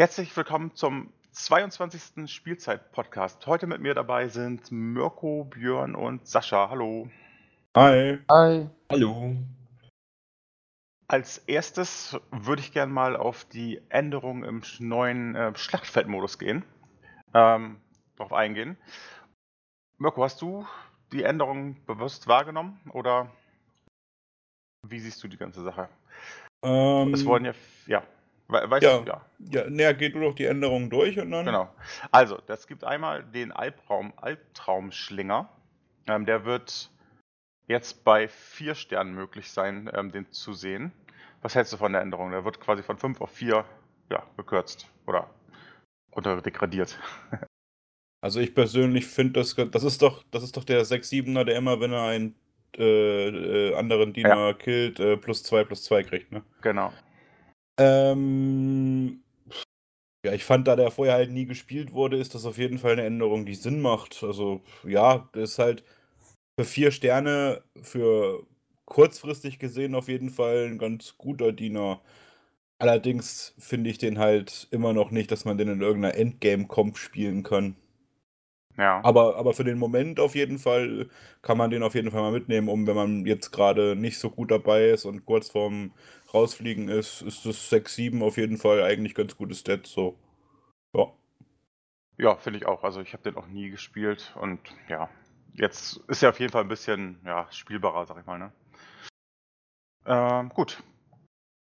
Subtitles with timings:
[0.00, 2.32] Herzlich willkommen zum 22.
[2.32, 3.46] Spielzeit-Podcast.
[3.46, 6.70] Heute mit mir dabei sind Mirko, Björn und Sascha.
[6.70, 7.10] Hallo.
[7.76, 8.18] Hi.
[8.30, 8.70] Hi.
[8.90, 9.36] Hallo.
[11.06, 16.64] Als erstes würde ich gerne mal auf die Änderungen im neuen äh, Schlachtfeldmodus gehen.
[17.34, 17.78] Ähm,
[18.16, 18.78] darauf eingehen.
[19.98, 20.66] Mirko, hast du
[21.12, 23.30] die Änderungen bewusst wahrgenommen oder
[24.88, 25.90] wie siehst du die ganze Sache?
[26.64, 27.52] Ähm, Es wurden ja,
[27.86, 28.02] ja,
[28.50, 28.98] weißt ja.
[28.98, 29.22] du, ja.
[29.50, 31.46] ja, näher geht du doch die Änderungen durch und dann.
[31.46, 31.72] Genau.
[32.10, 35.48] Also, es gibt einmal den Albtraum, Albtraumschlinger.
[36.06, 36.90] Ähm, der wird
[37.66, 40.92] jetzt bei vier Sternen möglich sein, ähm, den zu sehen.
[41.42, 42.30] Was hältst du von der Änderung?
[42.32, 43.64] Der wird quasi von fünf auf vier
[44.10, 45.30] ja, gekürzt oder
[46.14, 46.98] runter degradiert.
[48.22, 51.80] Also ich persönlich finde das, das ist doch, das ist doch der 6-7er, der immer,
[51.80, 52.34] wenn er einen
[52.76, 53.28] äh,
[53.70, 56.42] äh, anderen Diener killt, äh, plus 2 plus 2 kriegt, ne?
[56.60, 56.92] genau.
[57.80, 59.22] Ähm,
[60.24, 62.92] ja, ich fand, da der vorher halt nie gespielt wurde, ist das auf jeden Fall
[62.92, 64.22] eine Änderung, die Sinn macht.
[64.22, 65.84] Also, ja, das ist halt
[66.58, 68.46] für vier Sterne, für
[68.86, 72.02] kurzfristig gesehen auf jeden Fall ein ganz guter Diener.
[72.78, 77.42] Allerdings finde ich den halt immer noch nicht, dass man den in irgendeiner Endgame-Comp spielen
[77.44, 77.76] kann.
[78.80, 79.04] Ja.
[79.04, 81.10] Aber, aber für den Moment auf jeden Fall
[81.42, 84.30] kann man den auf jeden Fall mal mitnehmen, um wenn man jetzt gerade nicht so
[84.30, 85.92] gut dabei ist und kurz vorm
[86.32, 89.86] Rausfliegen ist, ist das 6-7 auf jeden Fall eigentlich ganz gutes Stat.
[89.86, 90.18] So.
[90.94, 91.12] Ja.
[92.16, 92.82] Ja, finde ich auch.
[92.82, 95.10] Also ich habe den auch nie gespielt und ja,
[95.52, 98.38] jetzt ist er auf jeden Fall ein bisschen ja, spielbarer, sag ich mal.
[98.38, 98.52] Ne?
[100.06, 100.82] Ähm, gut.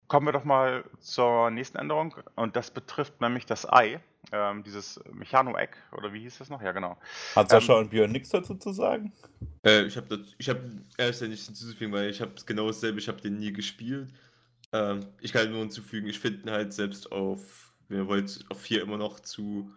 [0.09, 4.01] Kommen wir doch mal zur nächsten Änderung und das betrifft nämlich das Ei,
[4.33, 6.63] ähm, dieses Mechano-Egg oder wie hieß das noch?
[6.63, 6.97] Ja, genau.
[7.35, 9.13] Hat Sascha und Björn nichts dazu zu sagen?
[9.65, 10.59] Äh, ich habe ich hab
[10.99, 14.13] ehrlich gesagt nichts hinzuzufügen, weil ich habe genau dasselbe, ich habe den nie gespielt.
[14.73, 18.61] Ähm, ich kann nur hinzufügen, ich finde ihn halt selbst auf, wenn ihr wollt, auf
[18.61, 19.71] 4 immer noch zu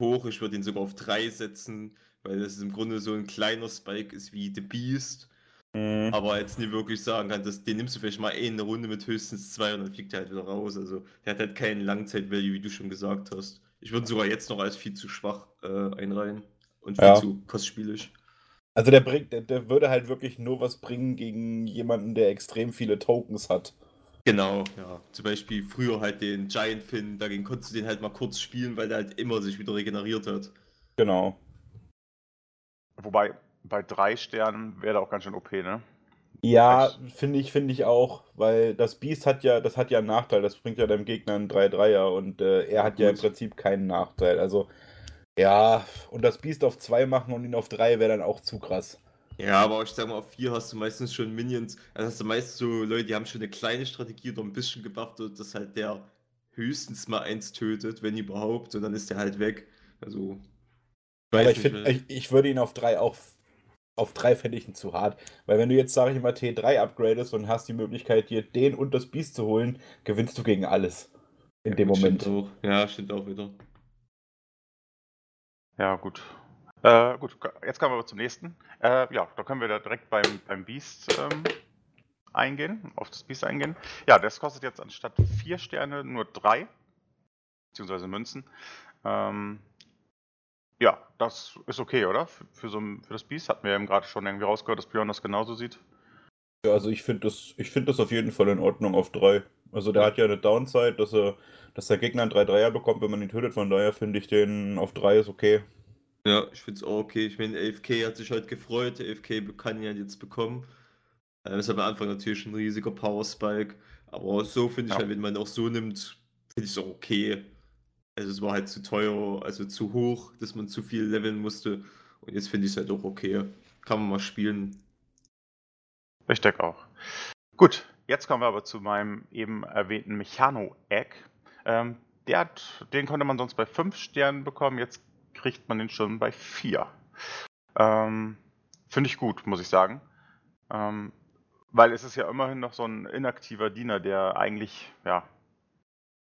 [0.00, 0.26] hoch.
[0.26, 4.14] Ich würde ihn sogar auf 3 setzen, weil das im Grunde so ein kleiner Spike
[4.14, 5.28] ist wie The Beast.
[5.74, 6.14] Mhm.
[6.14, 9.06] Aber jetzt nie wirklich sagen kann, dass, den nimmst du vielleicht mal eine Runde mit
[9.06, 10.76] höchstens zwei und dann fliegt er halt wieder raus.
[10.76, 13.60] Also der hat halt keinen Langzeit-Value, wie du schon gesagt hast.
[13.80, 16.42] Ich würde ihn sogar jetzt noch als viel zu schwach äh, einreihen
[16.80, 17.14] und viel Ja.
[17.16, 18.10] zu kostspielig.
[18.74, 22.72] Also der bringt, der, der würde halt wirklich nur was bringen gegen jemanden, der extrem
[22.72, 23.74] viele Tokens hat.
[24.24, 25.00] Genau, ja.
[25.12, 28.76] Zum Beispiel früher halt den Giant Fin, dagegen konntest du den halt mal kurz spielen,
[28.76, 30.50] weil der halt immer sich wieder regeneriert hat.
[30.96, 31.38] Genau.
[32.96, 35.82] Wobei bei drei Sternen wäre der auch ganz schön OP, ne?
[36.42, 40.06] Ja, finde ich, finde ich auch, weil das Beast hat ja, das hat ja einen
[40.08, 43.20] Nachteil, das bringt ja deinem Gegner einen 3-3er und äh, er hat ja im Gut.
[43.20, 44.38] Prinzip keinen Nachteil.
[44.38, 44.68] Also,
[45.38, 48.58] ja, und das Beast auf 2 machen und ihn auf 3 wäre dann auch zu
[48.60, 49.00] krass.
[49.38, 51.76] Ja, aber ich sag mal, auf 4 hast du meistens schon Minions.
[51.92, 54.82] Also hast du meist so Leute, die haben schon eine kleine Strategie oder ein bisschen
[54.82, 56.08] gebufft, dass halt der
[56.52, 59.66] höchstens mal eins tötet, wenn überhaupt, und dann ist der halt weg.
[60.00, 60.38] Also.
[61.32, 63.16] Ich, find, wer- ich, ich würde ihn auf 3 auch,
[63.96, 65.18] auf 3 fände ich ihn zu hart.
[65.46, 68.74] Weil wenn du jetzt, sage ich mal, T3 upgradest und hast die Möglichkeit, dir den
[68.74, 71.10] und das Beast zu holen, gewinnst du gegen alles.
[71.62, 72.22] In dem Moment.
[72.22, 72.48] Stimmt auch.
[72.62, 73.50] Ja, stimmt auch wieder.
[75.78, 76.22] Ja, gut.
[76.82, 78.56] Äh, gut, jetzt kommen wir aber zum nächsten.
[78.80, 81.42] Äh, ja, da können wir da direkt beim, beim Beast ähm,
[82.34, 83.74] eingehen, auf das Beast eingehen.
[84.06, 86.68] Ja, das kostet jetzt anstatt vier Sterne nur drei,
[87.70, 88.44] beziehungsweise Münzen.
[89.02, 89.60] Ähm,
[90.84, 92.26] ja, das ist okay, oder?
[92.26, 94.86] Für, für, so, ein- für das Beast hatten wir eben gerade schon irgendwie rausgehört, dass
[94.86, 95.78] Björn das genauso sieht.
[96.66, 99.42] Ja, also ich finde das, ich find das auf jeden Fall in Ordnung auf 3.
[99.72, 101.36] Also der hat ja eine Downside, dass er,
[101.74, 103.54] dass der Gegner einen 3-3er bekommt, wenn man ihn tötet.
[103.54, 105.62] Von daher finde ich den auf 3 ist okay.
[106.26, 107.26] Ja, ich finde es auch okay.
[107.26, 108.98] Ich meine, AFK hat sich halt gefreut.
[108.98, 110.66] Der AFK kann ihn halt jetzt bekommen.
[111.42, 113.74] Das ist am Anfang natürlich ein riesiger Power Spike.
[114.06, 114.98] Aber so finde ich Ja.
[115.00, 116.18] halt, wenn man auch so nimmt,
[116.54, 117.44] finde ich es auch okay.
[118.16, 121.84] Also es war halt zu teuer, also zu hoch, dass man zu viel leveln musste.
[122.20, 123.44] Und jetzt finde ich es halt auch okay.
[123.82, 124.82] Kann man mal spielen.
[126.28, 126.86] Ich denke auch.
[127.56, 131.16] Gut, jetzt kommen wir aber zu meinem eben erwähnten Mechano-Egg.
[131.64, 135.02] Ähm, der hat, den konnte man sonst bei 5 Sternen bekommen, jetzt
[135.34, 136.86] kriegt man den schon bei 4.
[137.76, 138.36] Ähm,
[138.88, 140.00] Finde ich gut, muss ich sagen.
[140.70, 141.12] Ähm,
[141.72, 145.28] weil es ist ja immerhin noch so ein inaktiver Diener, der eigentlich ja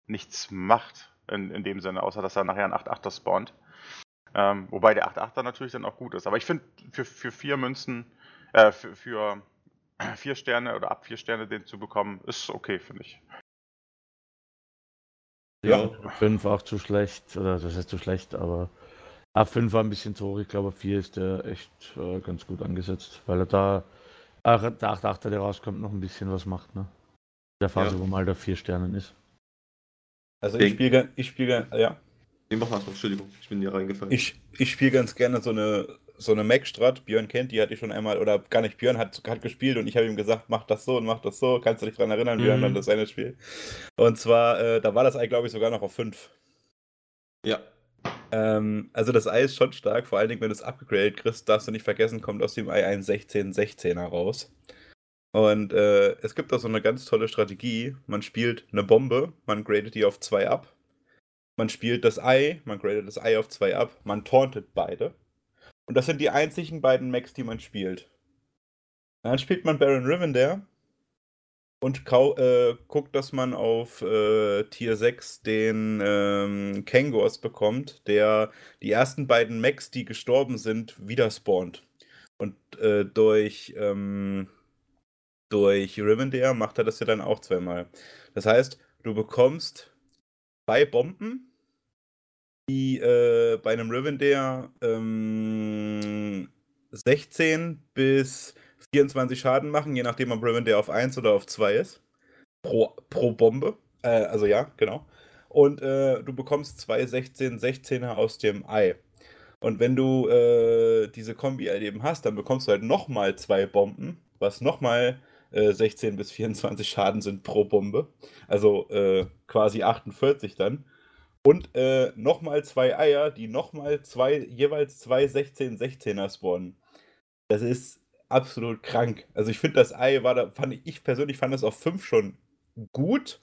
[0.06, 3.54] nichts macht in, in dem Sinne, außer dass er nachher ein 8-8er spawnt.
[4.34, 6.26] Ähm, wobei der 8-8er natürlich dann auch gut ist.
[6.26, 8.04] Aber ich finde, für, für vier Münzen,
[8.52, 9.42] äh, für, für
[10.16, 13.20] vier Sterne oder ab vier Sterne den zu bekommen, ist okay, finde ich.
[15.66, 15.88] Ja.
[16.18, 18.70] 5 auch zu schlecht, oder das heißt zu schlecht, aber
[19.34, 20.38] ab 5 war ein bisschen zu hoch.
[20.38, 23.84] Ich glaube, ab 4 ist der echt äh, ganz gut angesetzt, weil er da,
[24.44, 26.82] äh, der 8-8er, der rauskommt, noch ein bisschen was macht, ne?
[26.82, 28.00] In Der Phase, Ja.
[28.00, 29.14] wo mal der 4 Sternen ist.
[30.40, 31.96] Also ich spiele ich spiele ja.
[32.50, 34.12] Nee, mach mal, Entschuldigung, ich bin hier reingefallen.
[34.12, 37.04] Ich, ich spiele ganz gerne so eine so eine Mac-Strat.
[37.04, 39.86] Björn kennt die, hatte ich schon einmal, oder gar nicht, Björn hat, hat gespielt und
[39.86, 41.60] ich habe ihm gesagt, mach das so und mach das so.
[41.60, 42.66] Kannst du dich daran erinnern, Björn, mhm.
[42.66, 43.36] an das eine Spiel?
[43.96, 46.28] Und zwar, äh, da war das Ei, glaube ich, sogar noch auf 5.
[47.46, 47.60] Ja.
[48.30, 51.48] Ähm, also das Ei ist schon stark, vor allen Dingen, wenn du es abgegradet kriegst,
[51.48, 54.52] darfst du nicht vergessen, kommt aus dem Ei ein 16-16er raus.
[55.32, 57.96] Und äh, es gibt auch so eine ganz tolle Strategie.
[58.06, 60.74] Man spielt eine Bombe, man gradet die auf 2 ab.
[61.56, 65.14] Man spielt das Ei, man gradet das Ei auf 2 ab, man tauntet beide.
[65.86, 68.08] Und das sind die einzigen beiden Mechs, die man spielt.
[69.22, 70.62] Dann spielt man Baron Rivendare
[71.80, 78.50] und äh, guckt, dass man auf äh, Tier 6 den ähm, Kangors bekommt, der
[78.82, 81.86] die ersten beiden Mechs, die gestorben sind, wieder spawnt.
[82.36, 84.48] Und äh, durch, ähm,
[85.48, 87.88] durch Rivendare macht er das ja dann auch zweimal.
[88.34, 89.94] Das heißt, du bekommst
[90.66, 91.48] zwei Bomben
[92.68, 96.48] die äh, bei einem Rivendare ähm,
[96.90, 98.54] 16 bis
[98.92, 102.02] 24 Schaden machen, je nachdem ob Rivendare auf 1 oder auf 2 ist.
[102.62, 103.76] Pro, pro Bombe.
[104.02, 105.06] Äh, also ja, genau.
[105.48, 108.96] Und äh, du bekommst zwei 16-16er aus dem Ei.
[109.60, 114.20] Und wenn du äh, diese Kombi eben hast, dann bekommst du halt nochmal zwei Bomben,
[114.38, 118.08] was nochmal äh, 16 bis 24 Schaden sind pro Bombe.
[118.46, 120.84] Also äh, quasi 48 dann.
[121.46, 126.76] Und äh, nochmal zwei Eier, die nochmal zwei, jeweils zwei 16-16er spawnen.
[127.48, 129.26] Das ist absolut krank.
[129.34, 132.36] Also ich finde, das Ei war da, fand ich persönlich fand das auf 5 schon
[132.92, 133.40] gut,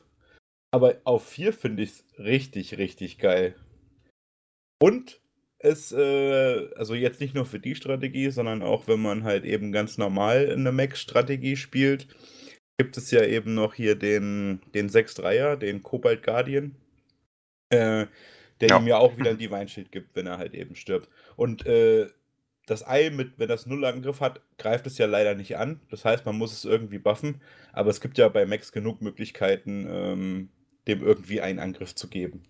[0.72, 3.56] aber auf 4 finde ich es richtig, richtig geil.
[4.80, 5.22] Und
[5.65, 9.71] es, äh, also jetzt nicht nur für die Strategie, sondern auch wenn man halt eben
[9.71, 12.07] ganz normal eine Mac-Strategie spielt,
[12.77, 16.75] gibt es ja eben noch hier den, den 6-3er, den Cobalt Guardian.
[17.69, 18.07] Äh,
[18.62, 18.79] der ja.
[18.79, 21.09] ihm ja auch wieder ein Divine Shield gibt, wenn er halt eben stirbt.
[21.35, 22.07] Und äh,
[22.65, 25.81] das Ei, mit, wenn das Null-Angriff hat, greift es ja leider nicht an.
[25.89, 27.41] Das heißt, man muss es irgendwie buffen.
[27.73, 30.50] Aber es gibt ja bei Max genug Möglichkeiten, ähm,
[30.88, 32.44] dem irgendwie einen Angriff zu geben.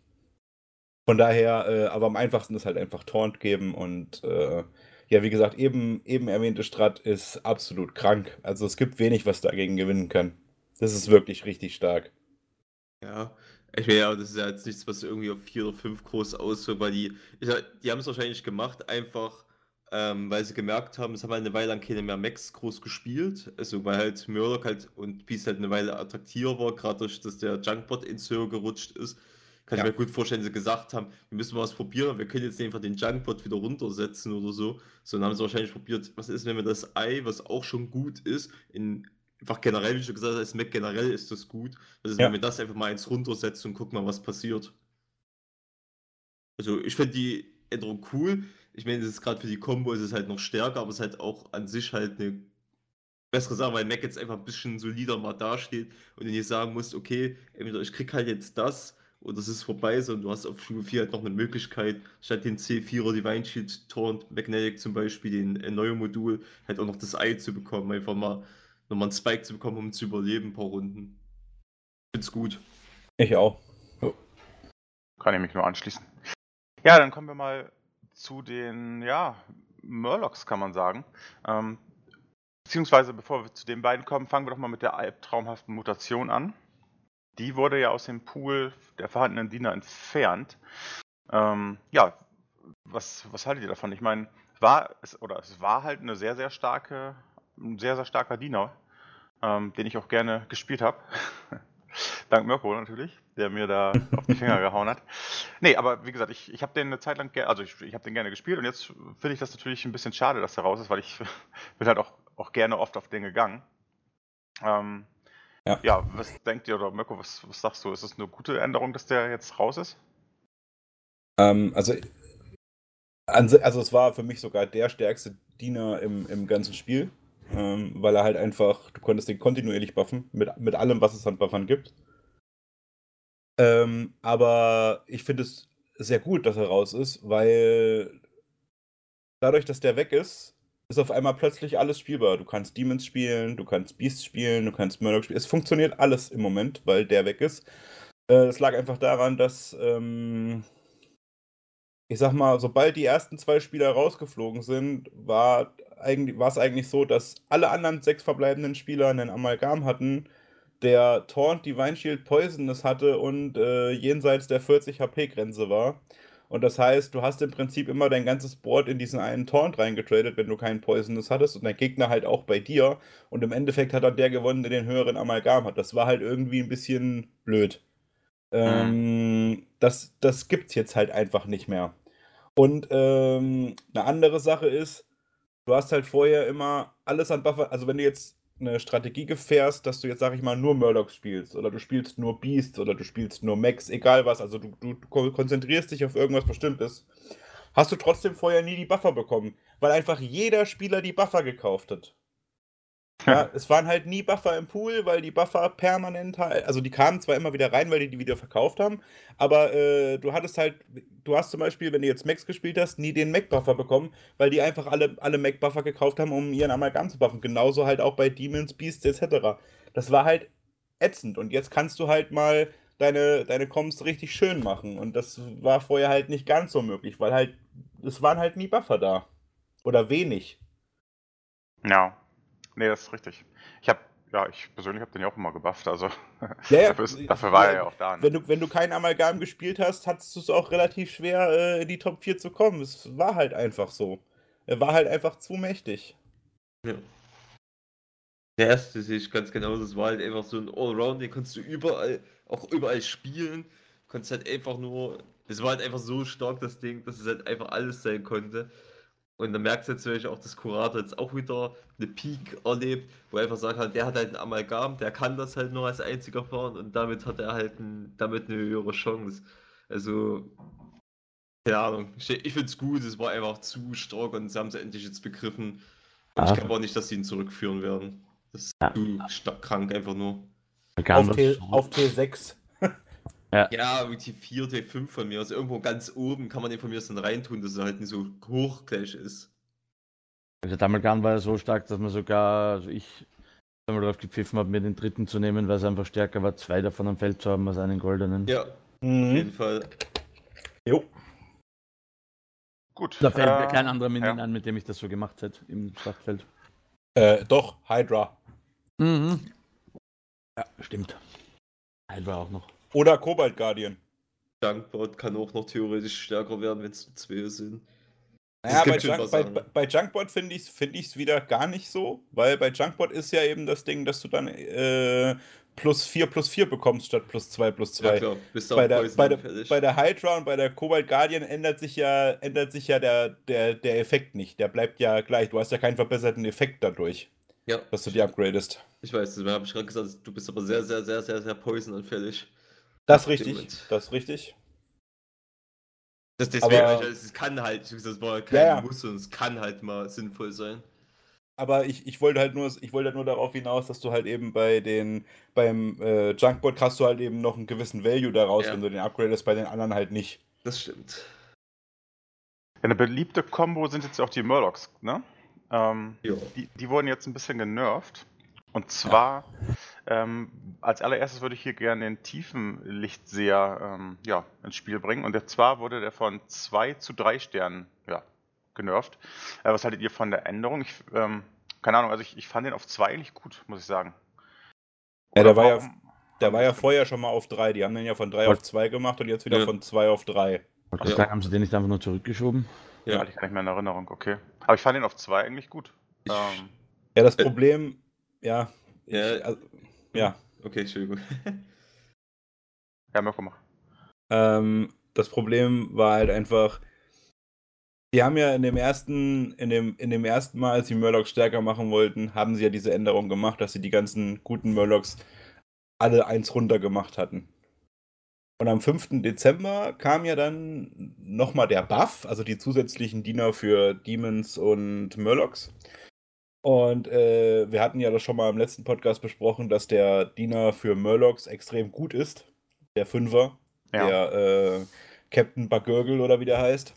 [1.06, 4.63] Von daher, äh, aber am einfachsten ist halt einfach Taunt geben und äh,
[5.07, 8.38] ja, wie gesagt, eben, eben erwähnte Strat ist absolut krank.
[8.42, 10.34] Also es gibt wenig, was dagegen gewinnen kann.
[10.80, 12.12] Das ist wirklich richtig stark.
[13.04, 13.36] Ja,
[13.75, 16.36] ich meine, ja, das ist ja jetzt nichts, was irgendwie auf 4 oder 5 groß
[16.36, 17.50] auswirkt, weil die, ich,
[17.84, 19.46] die haben es wahrscheinlich gemacht, einfach
[19.92, 22.81] ähm, weil sie gemerkt haben, es haben halt eine Weile lang keine mehr Max groß
[22.81, 23.54] gespielt.
[23.57, 27.38] Also weil halt Murdoch halt und Peace halt eine Weile attraktiver war, gerade durch, dass
[27.38, 29.18] der Junkbot ins Höhe gerutscht ist.
[29.65, 29.85] Kann ja.
[29.85, 32.45] ich mir gut vorstellen, dass sie gesagt haben, wir müssen mal was probieren, wir können
[32.45, 34.79] jetzt einfach den Junkbot wieder runtersetzen oder so.
[35.03, 38.19] Sondern haben sie wahrscheinlich probiert, was ist, wenn wir das Ei, was auch schon gut
[38.19, 39.07] ist, in
[39.41, 41.75] einfach generell, wie du gesagt hast, Mac generell ist das gut.
[42.03, 42.25] Also ja.
[42.25, 44.73] wenn wir das einfach mal eins runtersetzen und gucken mal, was passiert.
[46.57, 48.44] Also ich finde die Änderung cool.
[48.73, 50.95] Ich meine, es ist gerade für die Combo ist es halt noch stärker, aber es
[50.95, 52.41] ist halt auch an sich halt eine
[53.31, 56.95] bessere Sache, weil Mac jetzt einfach ein bisschen solider mal dasteht und ihr sagen musst,
[56.95, 58.95] okay, entweder ich krieg halt jetzt das
[59.25, 62.45] oder es ist vorbei, sondern du hast auf Stufe 4 halt noch eine Möglichkeit, statt
[62.45, 66.95] den C4er Divine Shield Torrent Magnetic zum Beispiel, den äh, neuen Modul, halt auch noch
[66.95, 67.92] das Ei zu bekommen.
[67.92, 68.44] Einfach mal
[68.88, 71.19] nochmal einen Spike zu bekommen, um zu überleben, ein paar Runden.
[72.16, 72.62] Find's gut.
[73.18, 73.60] Ich auch.
[75.19, 76.06] Kann ich mich nur anschließen.
[76.83, 77.71] Ja, dann kommen wir mal
[78.14, 79.35] zu den, ja,
[79.81, 81.04] Murlocs, kann man sagen.
[81.47, 81.80] Ähm,
[82.64, 86.30] beziehungsweise, bevor wir zu den beiden kommen, fangen wir doch mal mit der albtraumhaften Mutation
[86.30, 86.54] an.
[87.37, 90.57] Die wurde ja aus dem Pool der vorhandenen Diener entfernt.
[91.31, 92.13] Ähm, ja,
[92.83, 93.92] was, was haltet ihr davon?
[93.92, 94.27] Ich meine,
[94.59, 97.15] war es, oder es war halt eine sehr, sehr starke
[97.57, 98.71] ein sehr, sehr starker Diener,
[99.42, 100.97] ähm, den ich auch gerne gespielt habe.
[102.30, 105.01] Dank Mirko natürlich, der mir da auf die Finger gehauen hat.
[105.61, 108.04] Nee, aber wie gesagt, ich, ich habe den eine Zeit lang, also ich, ich habe
[108.04, 108.85] den gerne gespielt und jetzt
[109.18, 111.18] finde ich das natürlich ein bisschen schade, dass er raus ist, weil ich
[111.80, 113.61] bin halt auch, auch gerne oft auf den gegangen.
[114.61, 115.06] Ähm,
[115.68, 115.80] ja.
[115.84, 116.10] ja.
[116.14, 117.92] was denkt ihr oder Mirko, was, was sagst du?
[117.92, 119.98] Ist es eine gute Änderung, dass der jetzt raus ist?
[121.40, 121.94] Ähm, also,
[123.28, 127.12] also es war für mich sogar der stärkste Diener im, im ganzen Spiel.
[127.54, 131.28] Ähm, weil er halt einfach, du konntest den kontinuierlich buffen, mit, mit allem, was es
[131.28, 131.94] an Buffern gibt.
[133.60, 138.19] Ähm, aber ich finde es sehr gut, dass er raus ist, weil
[139.40, 140.55] dadurch, dass der weg ist,
[140.89, 142.37] ist auf einmal plötzlich alles spielbar.
[142.37, 145.37] Du kannst Demons spielen, du kannst Beasts spielen, du kannst Murdoch spielen.
[145.37, 147.65] Es funktioniert alles im Moment, weil der weg ist.
[148.30, 150.63] Äh, es lag einfach daran, dass ähm,
[152.07, 157.35] ich sag mal, sobald die ersten zwei Spieler rausgeflogen sind, war es eigentlich so, dass
[157.49, 160.30] alle anderen sechs verbleibenden Spieler einen Amalgam hatten,
[160.83, 165.99] der Taunt Divine Shield Poisonous hatte und äh, jenseits der 40 HP-Grenze war.
[166.47, 169.78] Und das heißt, du hast im Prinzip immer dein ganzes Board in diesen einen Taunt
[169.80, 172.97] reingetradet, wenn du keinen Poisonous hattest und dein Gegner halt auch bei dir.
[173.30, 175.78] Und im Endeffekt hat dann der gewonnen, der den höheren Amalgam hat.
[175.78, 177.81] Das war halt irgendwie ein bisschen blöd.
[178.52, 181.94] Ähm, das, das gibt's jetzt halt einfach nicht mehr.
[182.56, 185.06] Und ähm, eine andere Sache ist,
[185.66, 189.85] du hast halt vorher immer alles an Buffer, also wenn du jetzt eine Strategie gefährst,
[189.85, 192.95] dass du jetzt, sag ich mal, nur Murlocs spielst oder du spielst nur Beasts oder
[192.95, 197.06] du spielst nur Max, egal was, also du, du, du konzentrierst dich auf irgendwas Bestimmtes,
[197.74, 201.92] hast du trotzdem vorher nie die Buffer bekommen, weil einfach jeder Spieler die Buffer gekauft
[201.92, 202.16] hat.
[203.26, 206.92] Ja, es waren halt nie Buffer im Pool, weil die Buffer permanent halt, also die
[206.92, 209.02] kamen zwar immer wieder rein, weil die die wieder verkauft haben,
[209.38, 210.76] aber äh, du hattest halt,
[211.24, 214.50] du hast zum Beispiel, wenn du jetzt Max gespielt hast, nie den Mac-Buffer bekommen, weil
[214.50, 217.42] die einfach alle, alle Mac-Buffer gekauft haben, um ihren Amalgam zu buffen.
[217.42, 219.57] Genauso halt auch bei Demons, Beasts etc.
[219.94, 220.50] Das war halt
[221.00, 225.42] ätzend und jetzt kannst du halt mal deine, deine Comms richtig schön machen und das
[225.62, 227.57] war vorher halt nicht ganz so möglich, weil halt,
[228.04, 229.28] es waren halt nie Buffer da.
[229.84, 230.60] Oder wenig.
[231.88, 232.18] Ja.
[232.75, 233.45] Nee, das ist richtig.
[233.81, 233.99] Ich habe,
[234.31, 236.09] ja, ich persönlich habe den ja auch immer gebufft, also
[236.69, 236.87] Ja, ja.
[236.89, 238.17] dafür, ist, dafür war er ja auch da.
[238.17, 238.23] Ne?
[238.23, 241.81] Wenn du, wenn du kein Amalgam gespielt hast, hattest du es auch relativ schwer, äh,
[241.81, 242.81] in die Top 4 zu kommen.
[242.81, 244.19] Es war halt einfach so.
[244.65, 246.15] Er war halt einfach zu mächtig.
[246.85, 246.95] Ja.
[248.57, 251.57] Der erste sehe ich ganz genau, das war halt einfach so ein Allround, den konntest
[251.57, 253.65] du überall, auch überall spielen.
[254.07, 257.47] Konntest halt einfach nur, das war halt einfach so stark, das Ding, dass es halt
[257.47, 258.71] einfach alles sein konnte.
[259.37, 263.11] Und dann merkst du jetzt natürlich auch, dass Kurator jetzt auch wieder eine Peak erlebt,
[263.31, 265.87] wo er einfach sagt halt, der hat halt ein Amalgam, der kann das halt nur
[265.87, 269.44] als einziger fahren und damit hat er halt ein, damit eine höhere Chance.
[269.89, 270.49] Also,
[271.65, 274.68] keine Ahnung, ich, ich finde es gut, es war einfach zu stark und sie haben
[274.68, 275.81] es endlich jetzt begriffen.
[276.35, 276.45] Ah.
[276.47, 278.25] ich glaube auch nicht, dass sie ihn zurückführen werden.
[278.54, 278.94] Das ist Ja.
[278.94, 280.47] zu stark krank einfach nur.
[281.04, 282.56] Kann Auf, T, auf T6.
[283.54, 285.40] Ja, irgendwie T4, T5 von mir.
[285.40, 288.09] Also irgendwo ganz oben kann man den von mir dann reintun, dass er halt nicht
[288.09, 289.52] so hoch gleich ist.
[290.64, 293.25] Also der Amalgam war ja so stark, dass man sogar, also ich
[293.87, 296.81] einmal darauf gepfiffen habe, mir den dritten zu nehmen, weil es einfach stärker war, zwei
[296.81, 298.47] davon am Feld zu haben als einen goldenen.
[298.47, 298.69] Ja, auf
[299.02, 299.35] Mhm.
[299.35, 299.87] jeden Fall.
[300.87, 301.04] Jo.
[302.95, 303.18] Gut.
[303.19, 304.44] Da fällt mir äh, kein anderer Minion ja.
[304.44, 306.45] an, mit dem ich das so gemacht hätte im Schlachtfeld.
[307.14, 308.35] Äh, doch, Hydra.
[308.97, 309.52] Mhm.
[310.57, 311.16] Ja, stimmt.
[312.11, 312.68] Hydra auch noch.
[312.95, 313.97] Oder Cobalt Guardian.
[314.64, 317.81] Junkbot kann auch noch theoretisch stärker werden, wenn es zwei sind.
[318.64, 322.23] Naja, bei, Junk, bei, bei, Junkbot finde ich es find ich's wieder gar nicht so,
[322.31, 325.35] weil bei Junkbot ist ja eben das Ding, dass du dann äh,
[325.75, 328.07] plus 4 plus 4 bekommst statt plus 2 plus 2.
[328.07, 331.44] Ja klar, bist bei der, bei, der, bei der Hydra und bei der Cobalt Guardian
[331.44, 334.57] ändert sich ja, ändert sich ja der, der, der Effekt nicht.
[334.57, 335.49] Der bleibt ja gleich.
[335.49, 337.30] Du hast ja keinen verbesserten Effekt dadurch,
[337.66, 338.81] Ja, dass du die upgradest.
[339.02, 341.56] ich weiß, das habe ich gerade gesagt, du bist aber sehr, sehr, sehr, sehr, sehr
[341.56, 342.47] Poison anfällig.
[343.06, 343.68] Das ist richtig.
[343.90, 344.56] Das ist richtig.
[346.38, 348.81] Das, deswegen, Aber- ich, es kann halt, ich, das war kein Ja, ja.
[348.81, 350.83] Muss und es kann halt mal sinnvoll sein.
[351.57, 354.26] Aber ich, ich wollte halt nur, ich wollte halt nur darauf hinaus, dass du halt
[354.26, 358.66] eben bei den, beim äh, Junkbot hast du halt eben noch einen gewissen Value daraus,
[358.66, 358.74] Ja.
[358.74, 360.42] wenn du den upgradest, bei den anderen halt nicht.
[360.66, 361.24] Das stimmt.
[362.81, 365.24] Eine beliebte Combo sind jetzt auch die Murlocs, ne?
[365.71, 368.26] Ähm, die, die wurden jetzt ein bisschen genervt.
[368.74, 369.45] Und zwar,
[370.07, 375.26] ähm, als allererstes würde ich hier gerne den Tiefenlichtseher ähm, ja, ins Spiel bringen.
[375.26, 378.21] Und zwar wurde der von 2 zu 3 Sternen ja,
[378.76, 379.18] genervt.
[379.64, 380.81] Äh, was haltet ihr von der Änderung?
[380.81, 381.44] Ich, ähm,
[381.81, 384.14] keine Ahnung, also ich, ich fand den auf 2 eigentlich gut, muss ich sagen.
[385.35, 385.90] Ja, der war ja-
[386.42, 387.71] Der war ja vorher schon mal auf 3.
[387.71, 389.66] Die haben den ja von 3 auf 2 gemacht und jetzt wieder Ja.
[389.66, 390.66] von 2 auf 3.
[390.92, 391.30] Wollte Ja.
[391.30, 392.68] haben sie den nicht einfach nur zurückgeschoben?
[393.06, 394.38] Ja, hatte ich gar nicht mehr in Erinnerung, okay.
[394.62, 395.94] Aber ich fand den auf 2 eigentlich gut.
[396.26, 396.69] Ich, Ähm,
[397.16, 397.44] Ja, das Äh.
[397.44, 397.97] Problem,
[398.42, 398.69] ja.
[399.06, 399.21] Ich, Ja.
[399.45, 399.57] also,
[400.16, 400.36] ja.
[400.64, 401.19] okay, Entschuldigung.
[403.14, 403.57] ja, Mirko, mach.
[404.30, 406.81] Ähm, das Problem war halt einfach,
[408.14, 411.30] die haben ja in dem ersten, in dem, in dem ersten Mal, als sie Murlocs
[411.30, 415.18] stärker machen wollten, haben sie ja diese Änderung gemacht, dass sie die ganzen guten Murlocs
[416.00, 417.48] alle eins runter gemacht hatten.
[418.57, 419.22] Und am 5.
[419.22, 425.74] Dezember kam ja dann nochmal der Buff, also die zusätzlichen Diener für Demons und Murlocs.
[426.66, 430.74] Und äh, wir hatten ja das schon mal im letzten Podcast besprochen, dass der Diener
[430.74, 432.52] für Murlocs extrem gut ist.
[432.95, 433.60] Der Fünfer,
[433.94, 434.07] Ja.
[434.07, 434.86] der äh,
[435.30, 436.95] Captain Bagurgle oder wie der heißt.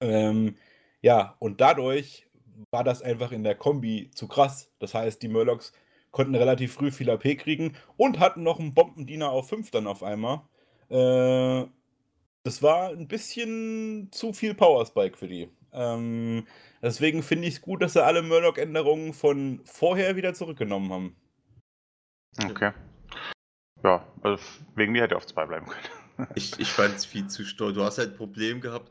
[0.00, 0.56] Ähm,
[1.02, 2.26] ja, und dadurch
[2.70, 4.70] war das einfach in der Kombi zu krass.
[4.78, 5.74] Das heißt, die Murlocs
[6.10, 10.02] konnten relativ früh viel AP kriegen und hatten noch einen Bombendiener auf 5 dann auf
[10.02, 10.40] einmal.
[10.88, 11.66] Äh,
[12.44, 15.50] das war ein bisschen zu viel Power Spike für die.
[15.72, 16.46] Ähm,
[16.82, 21.16] deswegen finde ich es gut, dass sie alle Murloc-Änderungen von vorher wieder zurückgenommen haben.
[22.42, 22.72] Okay.
[23.82, 24.42] Ja, also
[24.74, 26.28] wegen mir hätte er auf zwei bleiben können.
[26.34, 27.72] Ich, ich fand es viel zu stor.
[27.72, 28.90] Du hast halt ein Problem gehabt,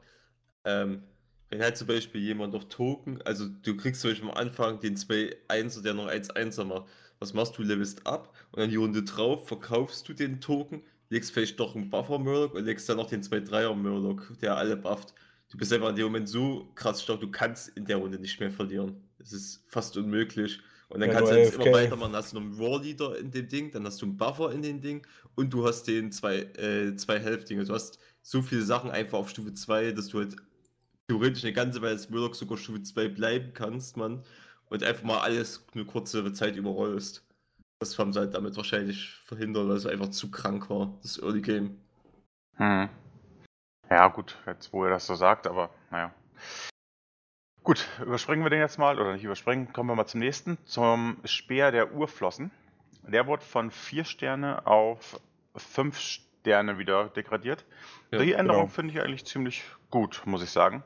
[0.64, 1.04] ähm,
[1.50, 4.96] wenn halt zum Beispiel jemand auf Token, also du kriegst zum Beispiel am Anfang den
[4.96, 6.86] 2-1er, der noch 1-1er macht.
[7.20, 7.64] Was machst du?
[7.64, 11.90] Levelst ab und dann die Runde drauf verkaufst du den Token, legst vielleicht doch einen
[11.90, 15.14] Buffer-Murloc und legst dann noch den 2-3er-Murloc, der alle bufft.
[15.50, 18.40] Du bist einfach in dem Moment so krass stark, du kannst in der Runde nicht
[18.40, 19.10] mehr verlieren.
[19.20, 20.60] Es ist fast unmöglich.
[20.90, 22.14] Und dann Ja, kannst du jetzt immer weitermachen.
[22.14, 24.62] Dann hast du noch einen Leader in dem Ding, dann hast du einen Buffer in
[24.62, 27.66] dem Ding und du hast den zwei, äh, zwei Health-Dinge.
[27.66, 30.36] Du hast so viele Sachen einfach auf Stufe 2, dass du halt
[31.08, 34.24] theoretisch eine ganze Weile als Murloc sogar Stufe 2 bleiben kannst, man.
[34.70, 37.26] Und einfach mal alles eine kurze Zeit überrollst.
[37.80, 41.42] Das haben sie halt damit wahrscheinlich verhindert, weil es einfach zu krank war, das Early
[41.42, 41.78] Game.
[42.58, 42.90] Hm.
[43.90, 46.14] Ja, gut, jetzt wo ihr das so sagt, aber naja.
[47.64, 51.18] Gut, überspringen wir den jetzt mal, oder nicht überspringen, kommen wir mal zum nächsten, zum
[51.26, 52.52] Speer der Urflossen.
[53.04, 55.20] Der wurde von 4 Sterne auf
[55.56, 57.66] 5 Sterne wieder degradiert.
[58.12, 58.74] Ja, Die Änderung genau.
[58.74, 60.84] finde ich eigentlich ziemlich gut, muss ich sagen.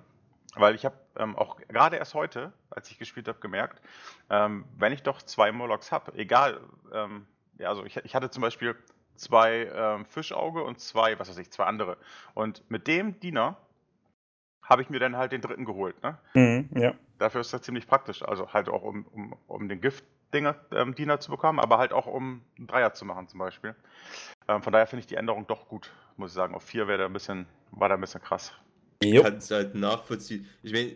[0.55, 3.81] Weil ich habe ähm, auch gerade erst heute, als ich gespielt habe, gemerkt,
[4.29, 6.59] ähm, wenn ich doch zwei Murlocs habe, egal,
[6.91, 7.25] ähm,
[7.57, 8.75] ja, also ich, ich hatte zum Beispiel
[9.15, 11.97] zwei ähm, Fischauge und zwei, was weiß ich, zwei andere.
[12.33, 13.57] Und mit dem Diener
[14.63, 16.01] habe ich mir dann halt den dritten geholt.
[16.03, 16.17] Ne?
[16.33, 16.93] Mhm, ja.
[17.17, 18.23] Dafür ist das ziemlich praktisch.
[18.23, 22.07] Also halt auch um, um, um den Gift-Diener ähm, Diener zu bekommen, aber halt auch
[22.07, 23.75] um einen Dreier zu machen zum Beispiel.
[24.47, 26.55] Ähm, von daher finde ich die Änderung doch gut, muss ich sagen.
[26.55, 28.53] Auf vier wäre da ein bisschen, war da ein bisschen krass.
[29.03, 29.23] Jo.
[29.23, 30.47] kann es halt nachvollziehen.
[30.61, 30.95] Ich meine,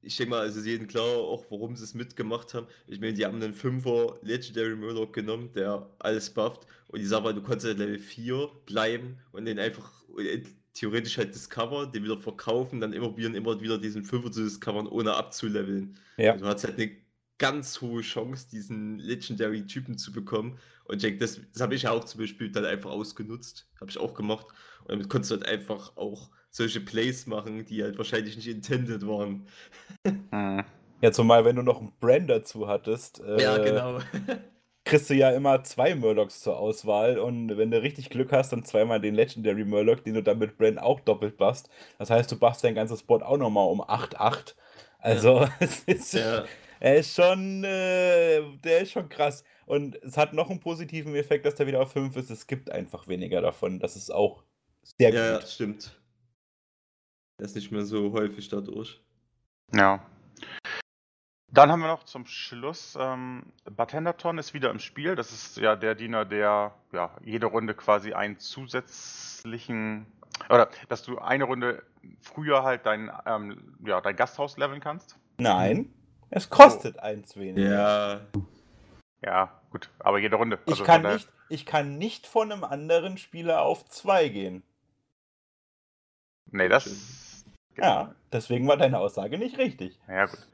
[0.00, 2.66] ich denke mal, es ist jedem klar, auch warum sie es mitgemacht haben.
[2.86, 6.66] Ich meine, die haben einen 5er Legendary Murloc genommen, der alles bufft.
[6.88, 11.18] Und ich sag mal, du konntest halt Level 4 bleiben und den einfach äh, theoretisch
[11.18, 15.14] halt discover, den wieder verkaufen, dann immer probieren, immer wieder diesen 5er zu discovern, ohne
[15.14, 15.98] abzuleveln.
[16.16, 16.32] Ja.
[16.32, 16.96] Also, du hast halt eine
[17.38, 20.58] ganz hohe Chance, diesen Legendary-Typen zu bekommen.
[20.84, 23.68] Und denke, das, das habe ich ja auch zum Beispiel dann einfach ausgenutzt.
[23.80, 24.46] Habe ich auch gemacht.
[24.80, 29.06] Und damit konntest du halt einfach auch solche Plays machen, die halt wahrscheinlich nicht intended
[29.06, 29.46] waren.
[30.04, 30.64] Hm.
[31.00, 34.00] Ja, zumal wenn du noch einen Brand dazu hattest, äh, genau.
[34.88, 38.64] kriegst du ja immer zwei Murlocs zur Auswahl und wenn du richtig Glück hast, dann
[38.64, 41.68] zweimal den Legendary Murloc, den du dann mit Brand auch doppelt buffst.
[41.98, 44.54] Das heißt, du buffst dein ganzes Board auch nochmal um 8-8.
[44.98, 46.44] Also, es ist, ja,
[46.80, 49.44] er ist schon, äh, der ist schon krass.
[49.66, 52.30] Und es hat noch einen positiven Effekt, dass der wieder auf 5 ist.
[52.30, 53.78] Es gibt einfach weniger davon.
[53.80, 54.42] Das ist auch
[54.82, 55.48] sehr ja, ja, gut.
[55.48, 55.97] stimmt.
[57.38, 59.00] Er ist nicht mehr so häufig dadurch.
[59.72, 60.04] Ja.
[61.50, 65.14] Dann haben wir noch zum Schluss, ähm, Bartenderton ist wieder im Spiel.
[65.14, 70.06] Das ist ja der Diener, der ja, jede Runde quasi einen zusätzlichen,
[70.50, 71.82] oder dass du eine Runde
[72.20, 75.16] früher halt dein, ähm, ja, dein Gasthaus leveln kannst.
[75.38, 75.90] Nein,
[76.30, 77.70] es kostet eins weniger.
[77.70, 78.20] Ja,
[79.24, 80.58] Ja, gut, aber jede Runde.
[80.66, 84.28] Ich Also kann, von daher- nicht, ich kann nicht von einem anderen Spieler auf 2
[84.28, 84.62] gehen.
[86.50, 87.17] Nee, das.
[87.78, 89.98] Ja, deswegen war deine Aussage nicht richtig.
[90.08, 90.46] Ja, gut.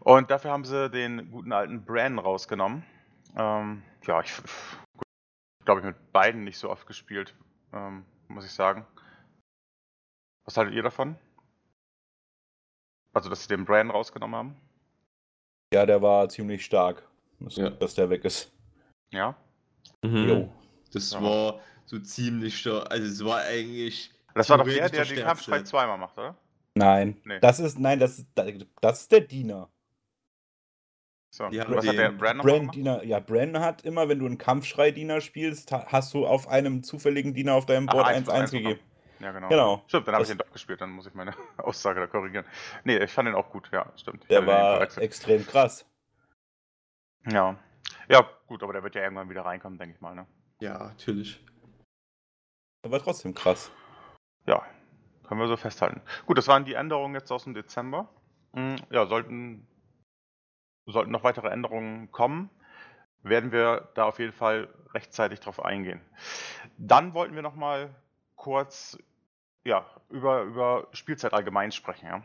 [0.00, 2.84] Und dafür haben sie den guten alten Bran rausgenommen.
[3.36, 4.32] Ähm, ja, ich
[5.64, 7.34] glaube ich mit beiden nicht so oft gespielt,
[7.72, 8.86] ähm, muss ich sagen.
[10.46, 11.16] Was haltet ihr davon?
[13.12, 14.56] Also, dass sie den Bran rausgenommen haben?
[15.74, 17.06] Ja, der war ziemlich stark,
[17.40, 17.70] dass, Ja.
[17.70, 18.52] dass der weg ist.
[19.12, 19.36] Ja.
[20.02, 20.28] Mhm.
[20.28, 20.52] Jo.
[20.92, 21.22] das Ja.
[21.22, 22.90] war so ziemlich stark.
[22.90, 24.10] Also es war eigentlich.
[24.40, 25.70] Das war doch der, der den Kampfschrei Stärkste.
[25.70, 26.36] zweimal macht, oder?
[26.74, 27.38] Nein, Nee.
[27.40, 28.26] das ist, nein, das ist,
[28.80, 29.68] das ist der Diener.
[31.32, 31.44] So.
[31.44, 32.74] Haben Was hat der Bran nochmal Bran, gemacht?
[32.76, 36.82] Diener, ja, Bran hat immer, wenn du einen Kampfschrei-Diener spielst, ha- hast du auf einem
[36.82, 38.80] zufälligen Diener auf deinem Board eins plus 1-1 eins gegeben.
[39.20, 39.48] Ja, genau.
[39.48, 39.82] Genau.
[39.86, 42.46] Stimmt, dann habe ich den doch gespielt, dann muss ich meine Aussage da korrigieren.
[42.84, 44.22] Nee, ich fand den auch gut, ja, stimmt.
[44.22, 45.86] Ich Der war extrem krass.
[47.28, 47.56] Ja.
[48.08, 50.26] Ja, gut, aber der wird ja irgendwann wieder reinkommen, denke ich mal, ne?
[50.60, 51.44] Ja, natürlich.
[52.84, 53.70] Der war trotzdem krass.
[54.46, 54.62] Ja,
[55.24, 56.00] können wir so festhalten.
[56.26, 58.08] Gut, das waren die Änderungen jetzt aus dem Dezember.
[58.52, 59.66] Mm, Ja, sollten,
[60.86, 62.50] sollten noch weitere Änderungen kommen,
[63.22, 66.00] werden wir da auf jeden Fall rechtzeitig drauf eingehen.
[66.78, 67.94] Dann wollten wir noch mal
[68.34, 68.98] kurz
[69.64, 72.06] ja, über, über Spielzeit allgemein sprechen.
[72.06, 72.22] Ja.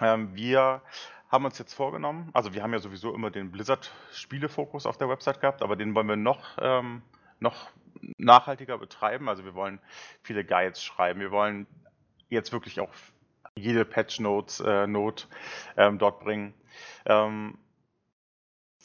[0.00, 0.82] Ähm, wir
[1.30, 5.40] haben uns jetzt vorgenommen, also wir haben ja sowieso immer den Blizzard-Spielefokus auf der Website
[5.40, 7.02] gehabt, aber den wollen wir noch, ähm,
[7.40, 7.70] noch
[8.18, 9.28] nachhaltiger betreiben.
[9.28, 9.80] Also wir wollen
[10.22, 11.20] viele Guides schreiben.
[11.20, 11.66] Wir wollen
[12.28, 12.92] jetzt wirklich auch
[13.56, 15.26] jede Patch-Notes äh, Note,
[15.76, 16.54] ähm, dort bringen.
[17.06, 17.58] Ähm,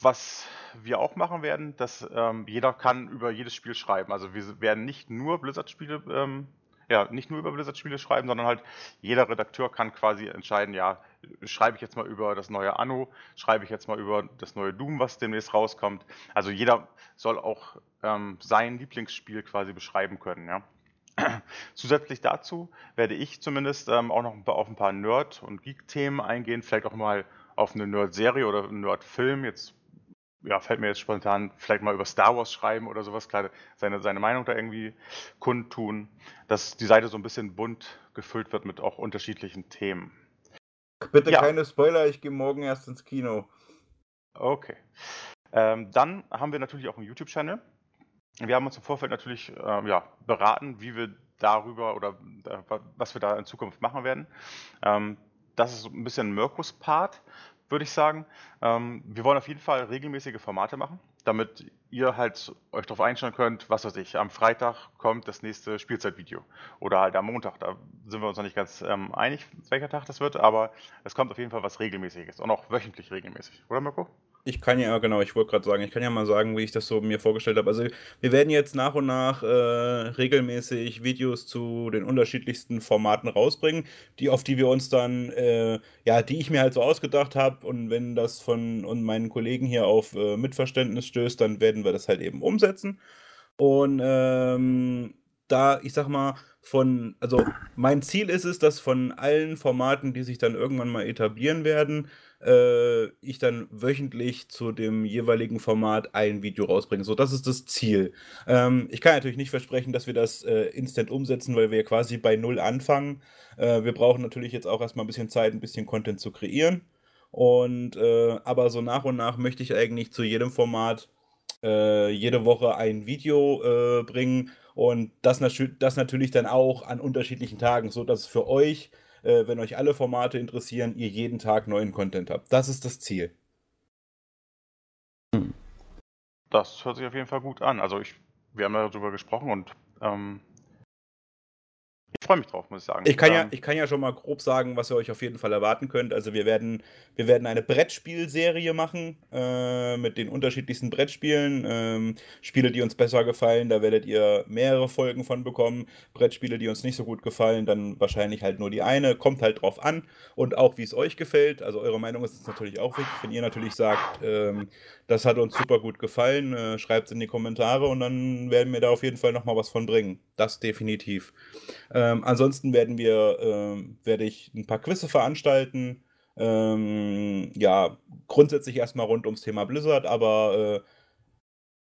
[0.01, 0.47] was
[0.81, 4.13] wir auch machen werden, dass ähm, jeder kann über jedes Spiel schreiben.
[4.13, 6.47] Also wir werden nicht nur Blizzard-Spiele ähm,
[6.89, 8.63] ja, nicht nur über Blizzard-Spiele schreiben, sondern halt
[9.01, 10.99] jeder Redakteur kann quasi entscheiden, ja,
[11.43, 14.73] schreibe ich jetzt mal über das neue Anno, schreibe ich jetzt mal über das neue
[14.73, 16.05] Doom, was demnächst rauskommt.
[16.33, 20.63] Also jeder soll auch ähm, sein Lieblingsspiel quasi beschreiben können, ja.
[21.73, 26.63] Zusätzlich dazu werde ich zumindest ähm, auch noch auf ein paar Nerd- und Geek-Themen eingehen,
[26.63, 27.25] vielleicht auch mal
[27.55, 29.43] auf eine Nerd-Serie oder einen Nerd-Film.
[29.43, 29.73] Jetzt
[30.43, 34.01] ja, fällt mir jetzt spontan vielleicht mal über Star Wars schreiben oder sowas, klar, seine,
[34.01, 34.93] seine Meinung da irgendwie
[35.39, 36.07] kundtun,
[36.47, 40.11] dass die Seite so ein bisschen bunt gefüllt wird mit auch unterschiedlichen Themen.
[41.11, 41.41] Bitte ja.
[41.41, 43.47] keine Spoiler, ich gehe morgen erst ins Kino.
[44.33, 44.75] Okay.
[45.51, 47.59] Ähm, dann haben wir natürlich auch einen YouTube-Channel.
[48.39, 53.13] Wir haben uns im Vorfeld natürlich äh, ja, beraten, wie wir darüber oder äh, was
[53.13, 54.27] wir da in Zukunft machen werden.
[54.83, 55.17] Ähm,
[55.55, 57.21] das ist ein bisschen Mirkus-Part
[57.69, 58.25] würde ich sagen.
[58.61, 63.33] Ähm, wir wollen auf jeden Fall regelmäßige Formate machen, damit ihr halt euch darauf einstellen
[63.33, 66.43] könnt, was weiß ich, am Freitag kommt das nächste Spielzeitvideo
[66.79, 67.59] oder halt am Montag.
[67.59, 67.75] Da
[68.07, 70.71] sind wir uns noch nicht ganz ähm, einig, welcher Tag das wird, aber
[71.03, 74.07] es kommt auf jeden Fall was Regelmäßiges und auch wöchentlich regelmäßig, oder Mirko?
[74.45, 76.71] Ich kann ja, genau, ich wollte gerade sagen, ich kann ja mal sagen, wie ich
[76.71, 77.69] das so mir vorgestellt habe.
[77.69, 77.83] Also
[78.21, 83.85] wir werden jetzt nach und nach äh, regelmäßig Videos zu den unterschiedlichsten Formaten rausbringen,
[84.17, 87.67] die auf die wir uns dann, äh, ja, die ich mir halt so ausgedacht habe.
[87.67, 91.91] Und wenn das von und meinen Kollegen hier auf äh, Mitverständnis stößt, dann werden wir
[91.91, 92.99] das halt eben umsetzen.
[93.57, 95.15] Und ähm,
[95.51, 100.23] da, ich sag mal, von, also mein Ziel ist es, dass von allen Formaten, die
[100.23, 102.09] sich dann irgendwann mal etablieren werden,
[102.41, 107.03] äh, ich dann wöchentlich zu dem jeweiligen Format ein Video rausbringe.
[107.03, 108.13] So, das ist das Ziel.
[108.47, 112.17] Ähm, ich kann natürlich nicht versprechen, dass wir das äh, instant umsetzen, weil wir quasi
[112.17, 113.21] bei Null anfangen.
[113.57, 116.81] Äh, wir brauchen natürlich jetzt auch erstmal ein bisschen Zeit, ein bisschen Content zu kreieren.
[117.31, 121.09] Und äh, aber so nach und nach möchte ich eigentlich zu jedem Format
[121.63, 125.41] äh, jede Woche ein Video äh, bringen und das,
[125.79, 128.91] das natürlich dann auch an unterschiedlichen Tagen, so dass es für euch,
[129.23, 132.53] äh, wenn euch alle Formate interessieren, ihr jeden Tag neuen Content habt.
[132.53, 133.35] Das ist das Ziel.
[136.49, 137.81] Das hört sich auf jeden Fall gut an.
[137.81, 138.15] Also ich,
[138.53, 140.39] wir haben darüber gesprochen und ähm,
[142.29, 143.05] freue mich drauf, muss ich sagen.
[143.07, 145.19] Ich kann, ja, ähm, ich kann ja schon mal grob sagen, was ihr euch auf
[145.23, 146.13] jeden Fall erwarten könnt.
[146.13, 146.83] Also wir werden,
[147.15, 151.65] wir werden eine Brettspielserie machen äh, mit den unterschiedlichsten Brettspielen.
[151.67, 155.87] Ähm, Spiele, die uns besser gefallen, da werdet ihr mehrere Folgen von bekommen.
[156.13, 159.15] Brettspiele, die uns nicht so gut gefallen, dann wahrscheinlich halt nur die eine.
[159.15, 160.03] Kommt halt drauf an
[160.35, 161.63] und auch wie es euch gefällt.
[161.63, 163.13] Also eure Meinung ist natürlich auch wichtig.
[163.23, 164.67] Wenn ihr natürlich sagt, ähm,
[165.07, 168.71] das hat uns super gut gefallen, äh, schreibt es in die Kommentare und dann werden
[168.71, 170.19] wir da auf jeden Fall nochmal was von bringen.
[170.35, 171.33] Das definitiv.
[171.91, 176.03] Ähm, ansonsten werden wir, ähm, werde ich ein paar Quizze veranstalten.
[176.37, 180.89] Ähm, ja, grundsätzlich erstmal rund ums Thema Blizzard, aber äh,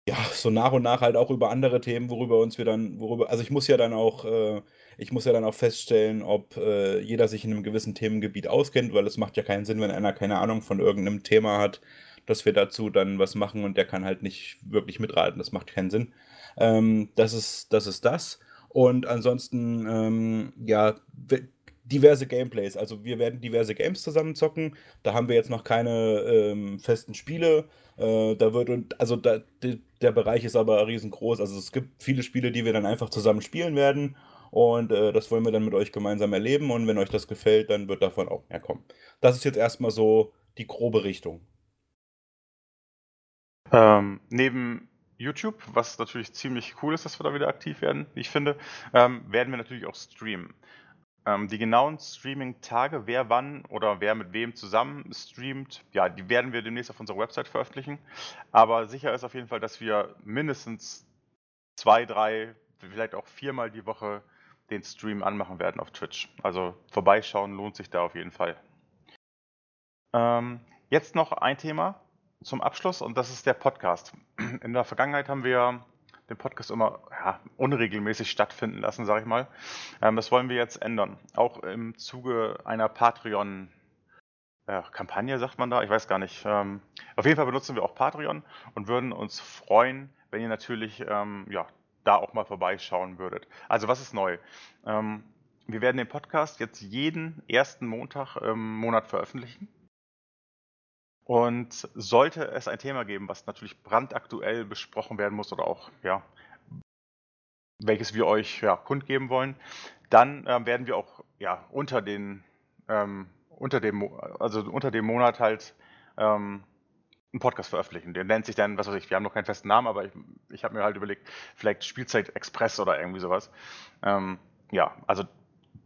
[0.07, 3.29] ja, so nach und nach halt auch über andere Themen, worüber uns wir dann, worüber,
[3.29, 4.61] also ich muss ja dann auch, äh,
[4.97, 8.93] ich muss ja dann auch feststellen, ob äh, jeder sich in einem gewissen Themengebiet auskennt,
[8.93, 11.81] weil es macht ja keinen Sinn, wenn einer keine Ahnung von irgendeinem Thema hat,
[12.27, 15.39] dass wir dazu dann was machen und der kann halt nicht wirklich mitraten.
[15.39, 16.13] Das macht keinen Sinn.
[16.57, 17.87] Ähm, das ist das.
[17.87, 18.39] Ist das.
[18.75, 20.95] Und ansonsten, ähm, ja,
[21.85, 22.75] diverse Gameplays.
[22.75, 24.75] Also wir werden diverse Games zusammen zocken.
[25.01, 27.69] Da haben wir jetzt noch keine ähm, festen Spiele.
[27.95, 31.39] Äh, da wird also da, de, der Bereich ist aber riesengroß.
[31.39, 34.17] Also es gibt viele Spiele, die wir dann einfach zusammen spielen werden.
[34.51, 36.69] Und äh, das wollen wir dann mit euch gemeinsam erleben.
[36.69, 38.83] Und wenn euch das gefällt, dann wird davon auch mehr kommen.
[39.21, 41.39] Das ist jetzt erstmal so die grobe Richtung.
[43.71, 48.21] Ähm, neben YouTube, was natürlich ziemlich cool ist, dass wir da wieder aktiv werden, wie
[48.21, 48.57] ich finde,
[48.93, 50.53] ähm, werden wir natürlich auch streamen.
[51.25, 56.53] Ähm, die genauen Streaming-Tage, wer wann oder wer mit wem zusammen streamt, ja, die werden
[56.53, 57.97] wir demnächst auf unserer Website veröffentlichen.
[58.51, 61.07] Aber sicher ist auf jeden Fall, dass wir mindestens
[61.75, 64.21] zwei, drei, vielleicht auch viermal die Woche
[64.69, 66.29] den Stream anmachen werden auf Twitch.
[66.43, 68.55] Also vorbeischauen lohnt sich da auf jeden Fall.
[70.13, 71.99] Ähm, jetzt noch ein Thema,
[72.43, 74.13] zum Abschluss und das ist der Podcast.
[74.61, 75.83] In der Vergangenheit haben wir
[76.29, 79.47] den Podcast immer ja, unregelmäßig stattfinden lassen, sage ich mal.
[80.01, 81.17] Ähm, das wollen wir jetzt ändern.
[81.35, 83.69] Auch im Zuge einer Patreon-
[84.91, 86.43] Kampagne, sagt man da, ich weiß gar nicht.
[86.43, 86.81] Ähm,
[87.15, 88.41] auf jeden Fall benutzen wir auch Patreon
[88.73, 91.67] und würden uns freuen, wenn ihr natürlich ähm, ja,
[92.03, 93.47] da auch mal vorbeischauen würdet.
[93.69, 94.39] Also was ist neu?
[94.85, 95.23] Ähm,
[95.67, 99.67] wir werden den Podcast jetzt jeden ersten Montag im Monat veröffentlichen.
[101.25, 106.21] Und sollte es ein Thema geben, was natürlich brandaktuell besprochen werden muss oder auch, ja,
[107.79, 109.55] welches wir euch ja, kundgeben wollen,
[110.09, 112.43] dann ähm, werden wir auch ja, unter den
[112.87, 114.07] ähm, unter dem
[114.39, 115.73] also unter dem Monat halt
[116.17, 116.63] ähm,
[117.33, 118.13] einen Podcast veröffentlichen.
[118.13, 120.11] Der nennt sich dann, was weiß ich, wir haben noch keinen festen Namen, aber ich,
[120.49, 123.51] ich habe mir halt überlegt, vielleicht Spielzeit Express oder irgendwie sowas.
[124.03, 124.39] Ähm,
[124.71, 125.23] ja, also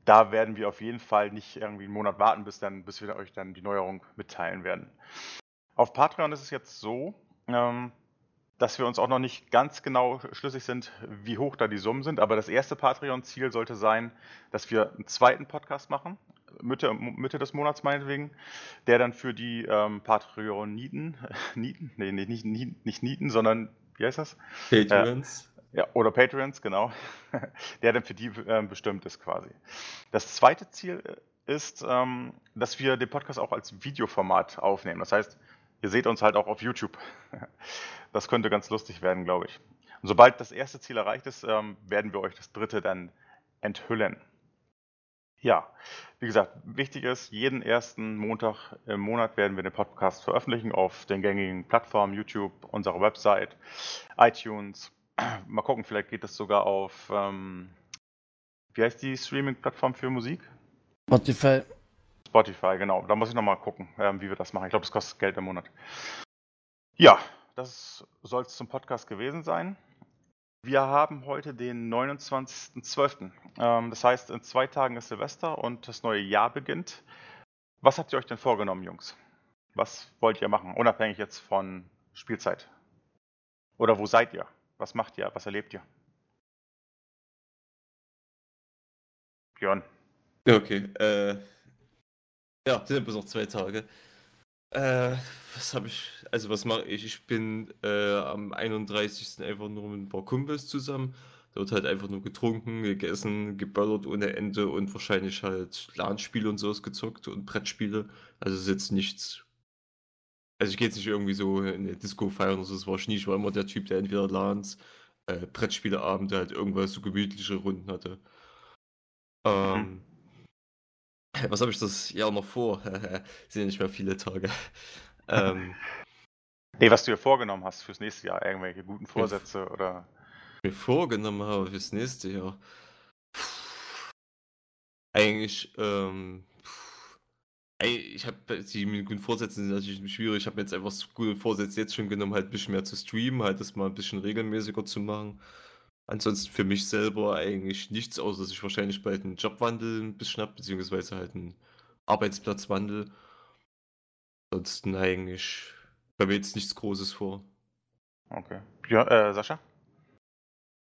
[0.09, 3.15] da werden wir auf jeden Fall nicht irgendwie einen Monat warten, bis, dann, bis wir
[3.15, 4.89] euch dann die Neuerung mitteilen werden.
[5.75, 7.13] Auf Patreon ist es jetzt so,
[7.47, 7.91] ähm,
[8.57, 10.91] dass wir uns auch noch nicht ganz genau schlüssig sind,
[11.23, 12.19] wie hoch da die Summen sind.
[12.19, 14.11] Aber das erste Patreon-Ziel sollte sein,
[14.49, 16.17] dass wir einen zweiten Podcast machen,
[16.59, 18.31] Mitte, Mitte des Monats meinetwegen,
[18.87, 21.17] der dann für die ähm, Patreon-Nieten,
[21.53, 21.91] Nieten?
[21.97, 24.37] Nee, nee, nicht, nicht, nicht Nieten, sondern, wie heißt das?
[24.71, 25.48] Patreons.
[25.71, 26.91] Ja, oder Patreons, genau.
[27.81, 29.49] der dann für die äh, bestimmt ist quasi.
[30.11, 34.99] Das zweite Ziel äh, ist, ähm, dass wir den Podcast auch als Videoformat aufnehmen.
[34.99, 35.37] Das heißt,
[35.81, 36.97] ihr seht uns halt auch auf YouTube.
[38.13, 39.59] das könnte ganz lustig werden, glaube ich.
[40.01, 43.11] Und sobald das erste Ziel erreicht ist, ähm, werden wir euch das dritte dann
[43.61, 44.17] enthüllen.
[45.41, 45.69] Ja,
[46.19, 51.05] wie gesagt, wichtig ist, jeden ersten Montag im Monat werden wir den Podcast veröffentlichen auf
[51.05, 53.55] den gängigen Plattformen, YouTube, unserer Website,
[54.17, 54.91] iTunes,
[55.47, 57.69] Mal gucken, vielleicht geht das sogar auf, ähm,
[58.73, 60.41] wie heißt die Streaming-Plattform für Musik?
[61.09, 61.61] Spotify.
[62.27, 63.05] Spotify, genau.
[63.07, 64.65] Da muss ich nochmal gucken, ähm, wie wir das machen.
[64.65, 65.65] Ich glaube, das kostet Geld im Monat.
[66.95, 67.19] Ja,
[67.55, 69.75] das soll es zum Podcast gewesen sein.
[70.61, 73.31] Wir haben heute den 29.12.
[73.57, 77.03] Ähm, das heißt, in zwei Tagen ist Silvester und das neue Jahr beginnt.
[77.81, 79.15] Was habt ihr euch denn vorgenommen, Jungs?
[79.73, 82.69] Was wollt ihr machen, unabhängig jetzt von Spielzeit?
[83.77, 84.45] Oder wo seid ihr?
[84.79, 85.29] Was macht ihr?
[85.33, 85.83] Was erlebt ihr?
[89.59, 89.83] Björn.
[90.47, 91.37] Okay, äh.
[92.67, 93.85] Ja, sind bis noch zwei Tage.
[94.71, 95.15] Äh,
[95.55, 97.03] was habe ich, also was mache ich?
[97.05, 99.43] Ich bin äh, am 31.
[99.43, 101.15] einfach nur mit ein paar Kumpels zusammen.
[101.53, 106.83] Dort halt einfach nur getrunken, gegessen, geböllert ohne Ende und wahrscheinlich halt LAN-Spiele und sowas
[106.83, 108.07] gezockt und Brettspiele.
[108.39, 109.43] Also ist jetzt nichts
[110.59, 112.95] also ich gehe jetzt nicht irgendwie so in eine Disco feiern oder so, das war
[112.95, 113.15] ich nie.
[113.15, 114.77] Ich war immer der Typ, der entweder LANs,
[115.27, 118.19] äh, Brettspieleabende, halt irgendwas so gemütliche Runden hatte.
[119.47, 120.01] Ähm,
[121.37, 121.49] mhm.
[121.49, 122.81] was habe ich das Jahr noch vor?
[123.47, 124.49] sind ja nicht mehr viele Tage.
[125.29, 125.75] ähm,
[126.77, 130.07] nee, was du dir vorgenommen hast fürs nächste Jahr, irgendwelche guten Vorsätze mir oder?
[130.63, 132.59] Mir vorgenommen habe fürs nächste Jahr.
[135.13, 136.43] Eigentlich, ähm,
[137.81, 140.39] Ey, ich habe die mit guten Vorsätzen sind natürlich schwierig.
[140.39, 142.97] Ich habe mir jetzt einfach gute Vorsätze jetzt schon genommen, halt ein bisschen mehr zu
[142.97, 145.39] streamen, halt das mal ein bisschen regelmäßiger zu machen.
[146.05, 150.41] Ansonsten für mich selber eigentlich nichts, außer dass ich wahrscheinlich bald einen Jobwandel ein bisschen
[150.41, 151.55] habe, beziehungsweise halt einen
[152.05, 153.05] Arbeitsplatzwandel.
[154.51, 155.71] Ansonsten eigentlich
[156.17, 157.45] bei mir jetzt nichts Großes vor.
[158.29, 158.59] Okay.
[158.89, 159.57] Ja, äh, Sascha?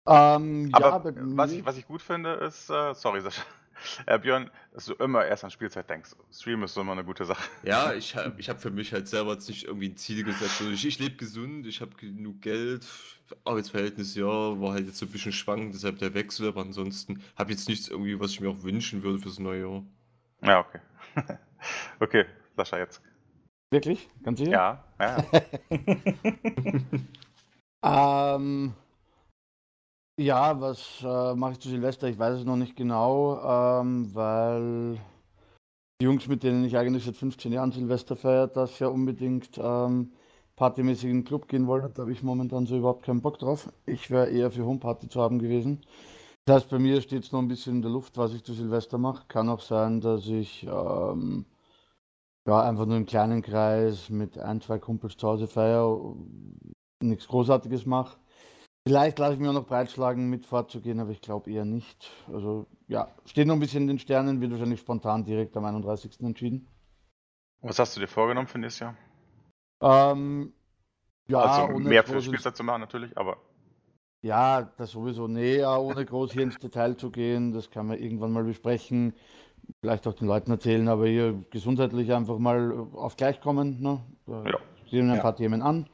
[0.07, 3.43] Ähm, Aber ja, was, ich, was ich gut finde, ist, äh, sorry, Sascha.
[4.07, 6.11] Äh, Björn, dass du immer erst an Spielzeit denkst.
[6.33, 7.43] Stream ist immer eine gute Sache.
[7.63, 10.61] Ja, ich habe ich hab für mich halt selber jetzt nicht irgendwie ein Ziel gesetzt.
[10.61, 12.87] Also ich, ich lebe gesund, ich habe genug Geld,
[13.45, 17.51] Arbeitsverhältnis, ja, war halt jetzt so ein bisschen schwankend, deshalb der Wechsel, aber ansonsten habe
[17.51, 19.83] ich jetzt nichts irgendwie, was ich mir auch wünschen würde fürs neue Jahr.
[20.43, 20.81] Ja, okay.
[22.01, 22.25] okay,
[22.57, 23.03] Sascha jetzt.
[23.71, 24.09] Wirklich?
[24.23, 24.51] Ganz sicher?
[24.51, 25.25] Ja, ja.
[28.37, 28.75] ähm,
[30.19, 32.09] ja, was äh, mache ich zu Silvester?
[32.09, 33.41] Ich weiß es noch nicht genau,
[33.81, 34.99] ähm, weil
[36.01, 40.13] die Jungs, mit denen ich eigentlich seit 15 Jahren Silvester feiere, das ja unbedingt ähm,
[40.57, 41.93] partymäßig in den Club gehen wollen.
[41.95, 43.73] Da habe ich momentan so überhaupt keinen Bock drauf.
[43.87, 45.83] Ich wäre eher für Homeparty zu haben gewesen.
[46.47, 48.55] Das heißt, bei mir steht es noch ein bisschen in der Luft, was ich zu
[48.55, 49.25] Silvester mache.
[49.29, 51.47] Kann auch sein, dass ich ähm,
[52.47, 56.17] ja, einfach nur im kleinen Kreis mit ein, zwei Kumpels zu Hause feiere,
[57.03, 58.19] nichts Großartiges mache.
[58.89, 62.11] Vielleicht lasse ich mir auch noch breitschlagen, mit vorzugehen, aber ich glaube eher nicht.
[62.33, 66.19] Also ja, steht noch ein bisschen in den Sternen, wird wahrscheinlich spontan direkt am 31.
[66.21, 66.67] entschieden.
[67.61, 68.97] Was hast du dir vorgenommen für nächstes Jahr?
[69.83, 70.55] Ähm,
[71.29, 73.37] ja, also mehr für Spielzeit zu machen natürlich, aber.
[74.23, 75.29] Ja, das sowieso.
[75.29, 79.13] Nee, ohne groß hier ins Detail zu gehen, das kann man irgendwann mal besprechen.
[79.83, 83.83] Vielleicht auch den Leuten erzählen, aber hier gesundheitlich einfach mal auf gleich kommen.
[83.83, 84.03] Ne?
[84.29, 84.59] Ja.
[84.91, 85.23] Sehen ein ja.
[85.23, 85.91] paar Themen an.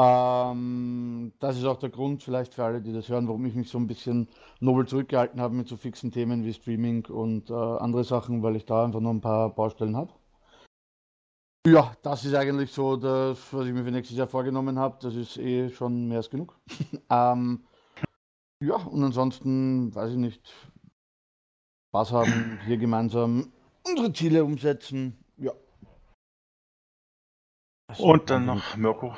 [0.00, 3.68] Ähm, das ist auch der Grund vielleicht für alle, die das hören, warum ich mich
[3.68, 4.28] so ein bisschen
[4.60, 8.64] nobel zurückgehalten habe mit so fixen Themen wie Streaming und äh, andere Sachen, weil ich
[8.64, 10.12] da einfach noch ein paar Baustellen habe.
[11.66, 14.98] Ja, das ist eigentlich so das, was ich mir für nächstes Jahr vorgenommen habe.
[15.02, 16.56] Das ist eh schon mehr als genug.
[17.10, 17.64] ähm,
[18.62, 20.54] ja, und ansonsten, weiß ich nicht,
[21.88, 25.18] Spaß haben, hier gemeinsam unsere Ziele umsetzen.
[25.38, 25.52] Ja.
[27.98, 29.14] Und dann noch Mirko.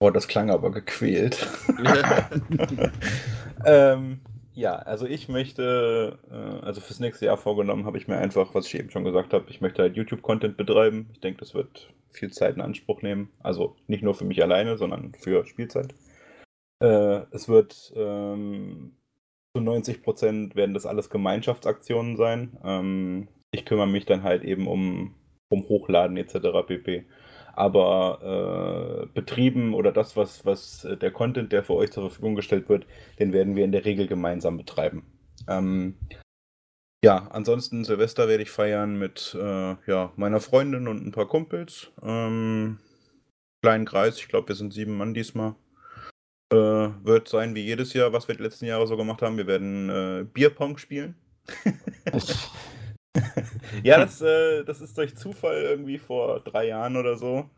[0.00, 1.48] Boah, das klang aber gequält.
[3.64, 4.20] ähm,
[4.58, 8.66] ja, also ich möchte, äh, also fürs nächste Jahr vorgenommen habe ich mir einfach, was
[8.66, 11.10] ich eben schon gesagt habe, ich möchte halt YouTube-Content betreiben.
[11.12, 13.30] Ich denke, das wird viel Zeit in Anspruch nehmen.
[13.40, 15.94] Also nicht nur für mich alleine, sondern für Spielzeit.
[16.82, 18.96] Äh, es wird ähm,
[19.54, 22.58] zu 90 Prozent werden das alles Gemeinschaftsaktionen sein.
[22.64, 25.14] Ähm, ich kümmere mich dann halt eben um,
[25.50, 26.66] um Hochladen etc.
[26.66, 27.06] pp.
[27.58, 32.68] Aber äh, betrieben oder das, was, was der Content, der für euch zur Verfügung gestellt
[32.68, 32.86] wird,
[33.18, 35.02] den werden wir in der Regel gemeinsam betreiben.
[35.48, 35.96] Ähm,
[37.04, 41.90] ja, ansonsten Silvester werde ich feiern mit äh, ja, meiner Freundin und ein paar Kumpels.
[42.00, 42.78] Ähm,
[43.60, 45.56] kleinen Kreis, ich glaube, wir sind sieben Mann diesmal.
[46.52, 49.36] Äh, wird sein wie jedes Jahr, was wir die letzten Jahre so gemacht haben.
[49.36, 51.16] Wir werden äh, Bierpong spielen.
[53.84, 57.48] ja, das, äh, das ist durch Zufall irgendwie vor drei Jahren oder so.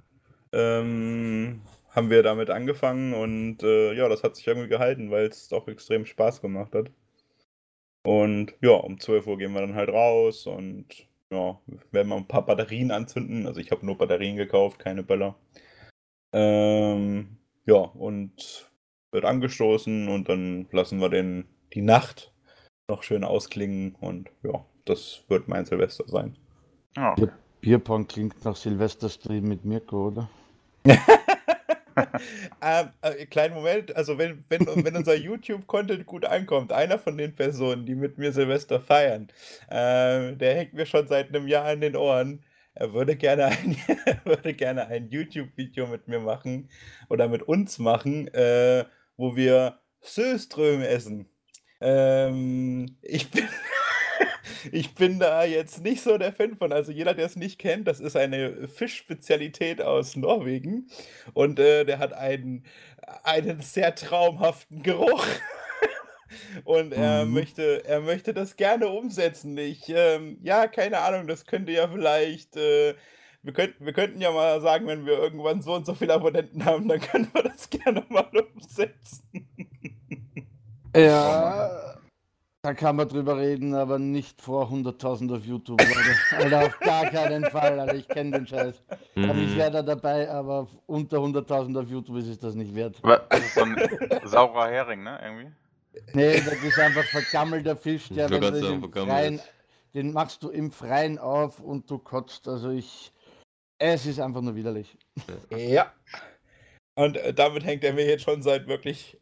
[0.53, 5.49] Ähm, haben wir damit angefangen und äh, ja, das hat sich irgendwie gehalten, weil es
[5.49, 6.91] doch extrem Spaß gemacht hat.
[8.03, 10.87] Und ja, um 12 Uhr gehen wir dann halt raus und
[11.31, 11.61] ja,
[11.93, 13.47] werden wir ein paar Batterien anzünden.
[13.47, 15.37] Also ich habe nur Batterien gekauft, keine Böller.
[16.33, 18.71] Ähm, ja, und
[19.13, 22.33] wird angestoßen und dann lassen wir den, die Nacht
[22.89, 26.37] noch schön ausklingen und ja, das wird mein Silvester sein.
[26.97, 27.29] Ah, okay.
[27.61, 30.29] Bierpong klingt nach Silvesterstream mit Mirko, oder?
[32.63, 37.35] ähm, äh, kleinen Moment, also wenn, wenn, wenn unser YouTube-Content gut ankommt, einer von den
[37.35, 39.29] Personen, die mit mir Silvester feiern,
[39.69, 42.43] äh, der hängt mir schon seit einem Jahr an den Ohren.
[42.75, 43.77] Er würde gerne ein,
[44.25, 46.71] würde gerne ein YouTube-Video mit mir machen
[47.09, 48.85] oder mit uns machen, äh,
[49.17, 51.29] wo wir Söström essen.
[51.81, 53.49] Ähm, ich bin.
[54.73, 56.73] Ich bin da jetzt nicht so der Fan von.
[56.73, 60.89] Also jeder, der es nicht kennt, das ist eine Fischspezialität aus Norwegen
[61.33, 62.65] und äh, der hat einen,
[63.25, 65.27] einen sehr traumhaften Geruch.
[66.65, 67.33] und er mhm.
[67.33, 69.57] möchte, er möchte das gerne umsetzen.
[69.59, 72.57] Ich, ähm, ja, keine Ahnung, das könnte ja vielleicht.
[72.57, 72.95] Äh,
[73.43, 76.65] wir könnten, wir könnten ja mal sagen, wenn wir irgendwann so und so viele Abonnenten
[76.65, 79.49] haben, dann können wir das gerne mal umsetzen.
[80.95, 81.90] Ja,
[82.63, 86.45] da kann man drüber reden, aber nicht vor 100.000 auf YouTube, Leute.
[86.45, 87.95] Alter, auf gar keinen Fall, Alter.
[87.95, 88.83] Ich kenne den Scheiß.
[89.15, 89.31] Mhm.
[89.31, 93.01] Also ich wäre da dabei, aber unter 100.000 auf YouTube ist es das nicht wert.
[93.03, 93.77] Das ist so ein
[94.25, 95.19] saurer Hering, ne?
[95.23, 95.53] Irgendwie?
[96.13, 99.41] Nee, das ist einfach vergammelter Fisch, der wenn du im Freien,
[99.95, 102.47] den machst du im Freien auf und du kotzt.
[102.47, 103.13] Also ich.
[103.79, 104.99] Es ist einfach nur widerlich.
[105.49, 105.91] Ja.
[106.95, 109.19] Und äh, damit hängt er mir jetzt schon seit wirklich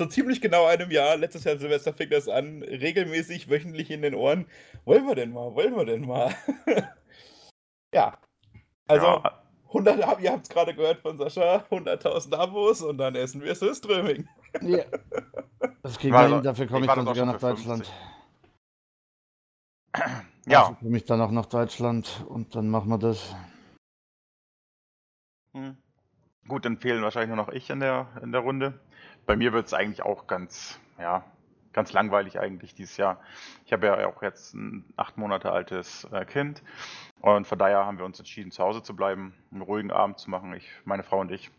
[0.00, 4.14] so ziemlich genau einem Jahr, letztes Jahr Silvester fing das an, regelmäßig, wöchentlich in den
[4.14, 4.46] Ohren.
[4.86, 5.54] Wollen wir denn mal?
[5.54, 6.34] Wollen wir denn mal?
[7.94, 8.16] ja.
[8.88, 9.42] Also, ja.
[9.68, 14.26] 100, ihr habt es gerade gehört von Sascha, 100.000 Abos und dann essen wir Süßströming.
[14.62, 14.84] ja.
[15.82, 17.92] Das kriegen wir hin, dafür komme ich, ich dann sogar nach Deutschland.
[20.46, 20.60] ja.
[20.60, 23.34] Dafür komme ich dann auch nach Deutschland und dann machen wir das.
[25.54, 25.76] Hm.
[26.48, 28.80] Gut, empfehlen wahrscheinlich nur noch ich in der, in der Runde
[29.30, 31.22] bei mir wird es eigentlich auch ganz, ja,
[31.72, 33.20] ganz langweilig eigentlich dieses Jahr.
[33.64, 36.64] Ich habe ja auch jetzt ein acht Monate altes äh, Kind
[37.20, 40.30] und von daher haben wir uns entschieden, zu Hause zu bleiben, einen ruhigen Abend zu
[40.30, 41.52] machen, ich, meine Frau und ich.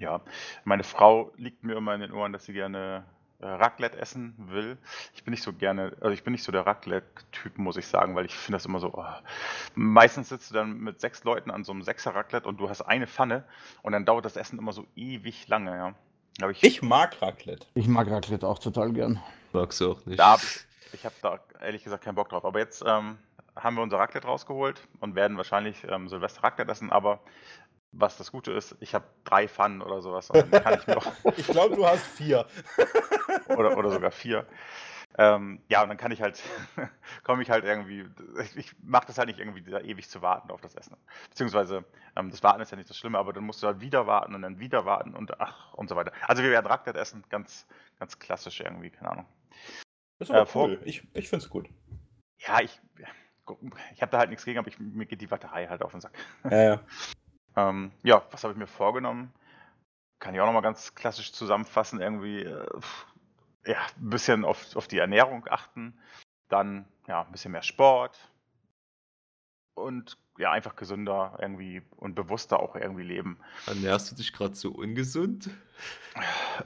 [0.00, 0.20] Ja,
[0.64, 3.04] meine Frau liegt mir immer in den Ohren, dass sie gerne
[3.38, 4.76] äh, Raclette essen will.
[5.14, 8.16] Ich bin nicht so gerne, also ich bin nicht so der Raclette-Typ, muss ich sagen,
[8.16, 8.94] weil ich finde das immer so.
[8.94, 9.04] Oh.
[9.76, 13.06] Meistens sitzt du dann mit sechs Leuten an so einem Sechser-Raclette und du hast eine
[13.06, 13.44] Pfanne
[13.82, 15.94] und dann dauert das Essen immer so ewig lange, ja.
[16.48, 17.66] Ich, ich, mag Raclette.
[17.74, 19.20] Ich mag Raclette auch total gern.
[19.52, 20.18] Magst du auch nicht?
[20.18, 22.44] Da hab ich ich habe da ehrlich gesagt keinen Bock drauf.
[22.44, 23.18] Aber jetzt ähm,
[23.56, 26.90] haben wir unser Raclette rausgeholt und werden wahrscheinlich ähm, Silvester Raclette essen.
[26.90, 27.20] Aber
[27.92, 30.30] was das Gute ist, ich habe drei Pfannen oder sowas.
[30.30, 32.46] Und dann kann ich ich glaube, du hast vier.
[33.48, 34.46] oder, oder sogar vier.
[35.18, 36.40] Ähm, ja, und dann kann ich halt,
[37.24, 38.06] komme ich halt irgendwie,
[38.42, 40.96] ich, ich mache das halt nicht irgendwie da ewig zu warten auf das Essen.
[41.30, 41.84] Beziehungsweise,
[42.16, 44.34] ähm, das Warten ist ja nicht das Schlimme, aber dann musst du halt wieder warten
[44.34, 46.12] und dann wieder warten und ach, und so weiter.
[46.26, 47.66] Also wir werden Raclette essen, ganz,
[47.98, 49.26] ganz klassisch irgendwie, keine Ahnung.
[50.18, 50.80] Das ist aber äh, cool.
[50.84, 51.68] Ich, ich finde es gut.
[52.38, 52.80] Ja, ich,
[53.94, 56.00] ich habe da halt nichts gegen, aber ich, mir geht die Batterei halt auf den
[56.00, 56.12] Sack.
[56.50, 56.80] Ja, ja.
[57.56, 59.32] ähm, ja was habe ich mir vorgenommen?
[60.20, 62.66] Kann ich auch nochmal ganz klassisch zusammenfassen, irgendwie, äh,
[63.70, 65.94] ja, ein bisschen auf, auf die Ernährung achten,
[66.48, 68.18] dann ja, ein bisschen mehr Sport
[69.74, 73.38] und ja, einfach gesünder irgendwie und bewusster auch irgendwie leben.
[73.66, 75.50] Ernährst du dich gerade so ungesund?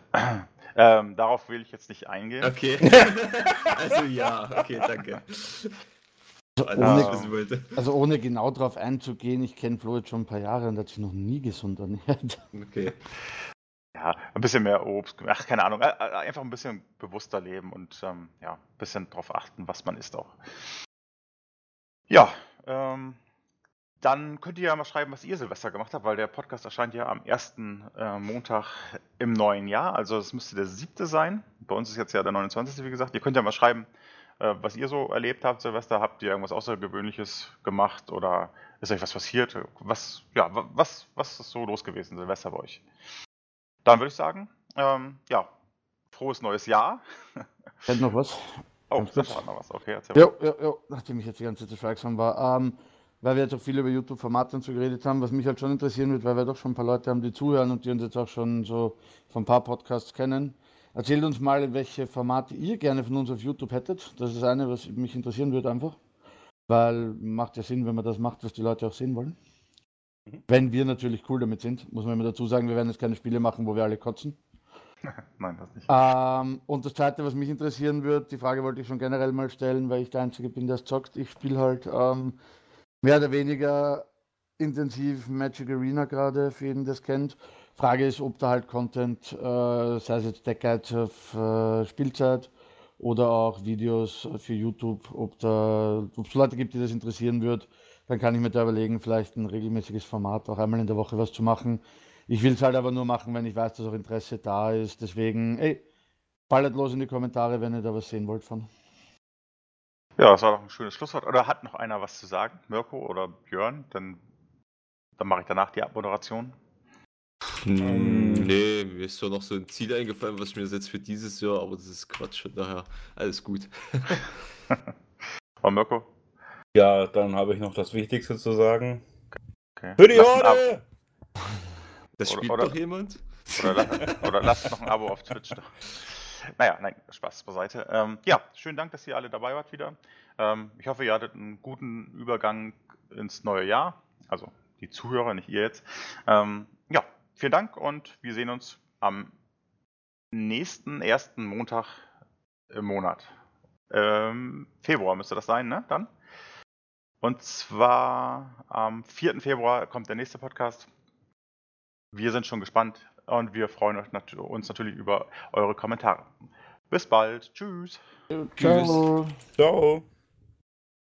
[0.77, 2.45] Ähm, darauf will ich jetzt nicht eingehen.
[2.45, 2.77] Okay.
[3.77, 5.23] also ja, okay, danke.
[6.67, 10.67] Also ohne, also ohne genau darauf einzugehen, ich kenne Flo jetzt schon ein paar Jahre
[10.67, 12.41] und hat sich noch nie gesund ernährt.
[12.53, 12.93] Okay.
[13.95, 18.29] Ja, ein bisschen mehr Obst, ach, keine Ahnung, einfach ein bisschen bewusster leben und ähm,
[18.41, 20.35] ja, ein bisschen darauf achten, was man isst auch.
[22.07, 22.29] Ja,
[22.67, 23.15] ähm,
[24.01, 26.93] dann könnt ihr ja mal schreiben, was ihr Silvester gemacht habt, weil der Podcast erscheint
[26.93, 28.67] ja am ersten äh, Montag
[29.19, 29.95] im neuen Jahr.
[29.95, 31.43] Also es müsste der siebte sein.
[31.61, 32.85] Bei uns ist jetzt ja der 29.
[32.85, 33.15] wie gesagt.
[33.15, 33.87] Ihr könnt ja mal schreiben,
[34.41, 36.01] äh, was ihr so erlebt habt, Silvester.
[36.01, 38.51] Habt ihr irgendwas Außergewöhnliches gemacht oder
[38.83, 39.57] ist euch was passiert?
[39.81, 42.83] Was, ja, was, was ist so los gewesen, Silvester bei euch?
[43.85, 45.49] Dann würde ich sagen, ähm, ja,
[46.11, 47.01] frohes neues Jahr.
[47.87, 48.37] Hätte noch was?
[48.91, 49.71] Oh, das war noch was.
[49.73, 50.17] Okay, erzähl.
[50.17, 52.59] Jo, jo, jo, nachdem ich jetzt die ganze Zeit schweigsam war.
[52.59, 52.75] Ähm,
[53.23, 55.73] weil wir jetzt auch viel über YouTube-Formate und so geredet haben, was mich halt schon
[55.73, 58.03] interessieren wird, weil wir doch schon ein paar Leute haben, die zuhören und die uns
[58.03, 58.97] jetzt auch schon so
[59.31, 60.55] von ein paar Podcasts kennen.
[60.93, 64.15] Erzählt uns mal, welche Formate ihr gerne von uns auf YouTube hättet.
[64.21, 65.97] Das ist eine, was mich interessieren würde einfach.
[66.69, 69.37] Weil macht ja Sinn, wenn man das macht, was die Leute auch sehen wollen.
[70.27, 70.43] Mhm.
[70.49, 73.17] Wenn wir natürlich cool damit sind, muss man immer dazu sagen, wir werden jetzt keine
[73.17, 74.37] Spiele machen, wo wir alle kotzen.
[75.39, 75.87] Nein, das nicht.
[75.89, 79.51] Ähm, und das zweite, was mich interessieren wird, die Frage wollte ich schon generell mal
[79.51, 81.17] stellen, weil ich der Einzige bin, der es zockt.
[81.17, 82.35] Ich spiele halt ähm,
[83.03, 84.07] mehr oder weniger
[84.59, 87.37] intensiv Magic Arena gerade, für jeden, der es kennt.
[87.75, 92.51] Frage ist, ob da halt Content, äh, sei es jetzt Deck Guides auf äh, Spielzeit
[92.99, 97.69] oder auch Videos für YouTube, ob da ob es Leute gibt, die das interessieren wird,
[98.07, 101.17] dann kann ich mir da überlegen, vielleicht ein regelmäßiges Format, auch einmal in der Woche
[101.17, 101.81] was zu machen.
[102.27, 105.03] Ich will es halt aber nur machen, wenn ich weiß, dass auch Interesse da ist.
[105.03, 105.83] Deswegen, ey,
[106.49, 108.69] ballert los in die Kommentare, wenn ihr da was sehen wollt von.
[110.17, 111.27] Ja, das war doch ein schönes Schlusswort.
[111.27, 112.61] Oder hat noch einer was zu sagen?
[112.69, 113.85] Mirko oder Björn?
[113.91, 114.19] Dann,
[115.19, 116.53] dann mache ich danach die Abmoderation.
[117.65, 120.99] Hm, nee, mir ist so noch so ein Ziel eingefallen, was ich mir setze für
[120.99, 122.85] dieses Jahr, aber das ist Quatsch, von daher
[123.17, 123.69] alles gut.
[125.57, 126.14] Aber Mirko?
[126.77, 129.01] Ja, dann habe ich noch das Wichtigste zu sagen.
[129.77, 129.95] Okay.
[129.97, 130.83] Für die Horde!
[132.19, 133.19] Das Oder- spielt oder- doch jemand?
[133.63, 133.87] Oder,
[134.27, 135.63] oder lasst noch ein Abo auf Twitch da.
[136.59, 137.87] Naja, nein, Spaß beiseite.
[137.91, 139.95] Ähm, ja, schönen Dank, dass ihr alle dabei wart wieder.
[140.39, 142.73] Ähm, ich hoffe, ihr hattet einen guten Übergang
[143.11, 144.03] ins neue Jahr.
[144.29, 144.51] Also
[144.81, 145.85] die Zuhörer, nicht ihr jetzt.
[146.27, 147.05] Ähm, ja,
[147.35, 149.31] vielen Dank und wir sehen uns am
[150.33, 151.87] nächsten ersten Montag
[152.71, 153.29] im Monat.
[153.93, 155.85] Ähm, Februar müsste das sein, ne?
[155.89, 156.09] Dann.
[157.25, 159.41] Und zwar am 4.
[159.41, 160.87] Februar kommt der nächste Podcast.
[162.13, 166.27] Wir sind schon gespannt und wir freuen uns natürlich über eure Kommentare.
[166.91, 167.51] Bis bald.
[167.55, 167.99] Tschüss.
[168.59, 169.27] Ciao.
[169.55, 170.03] Ciao!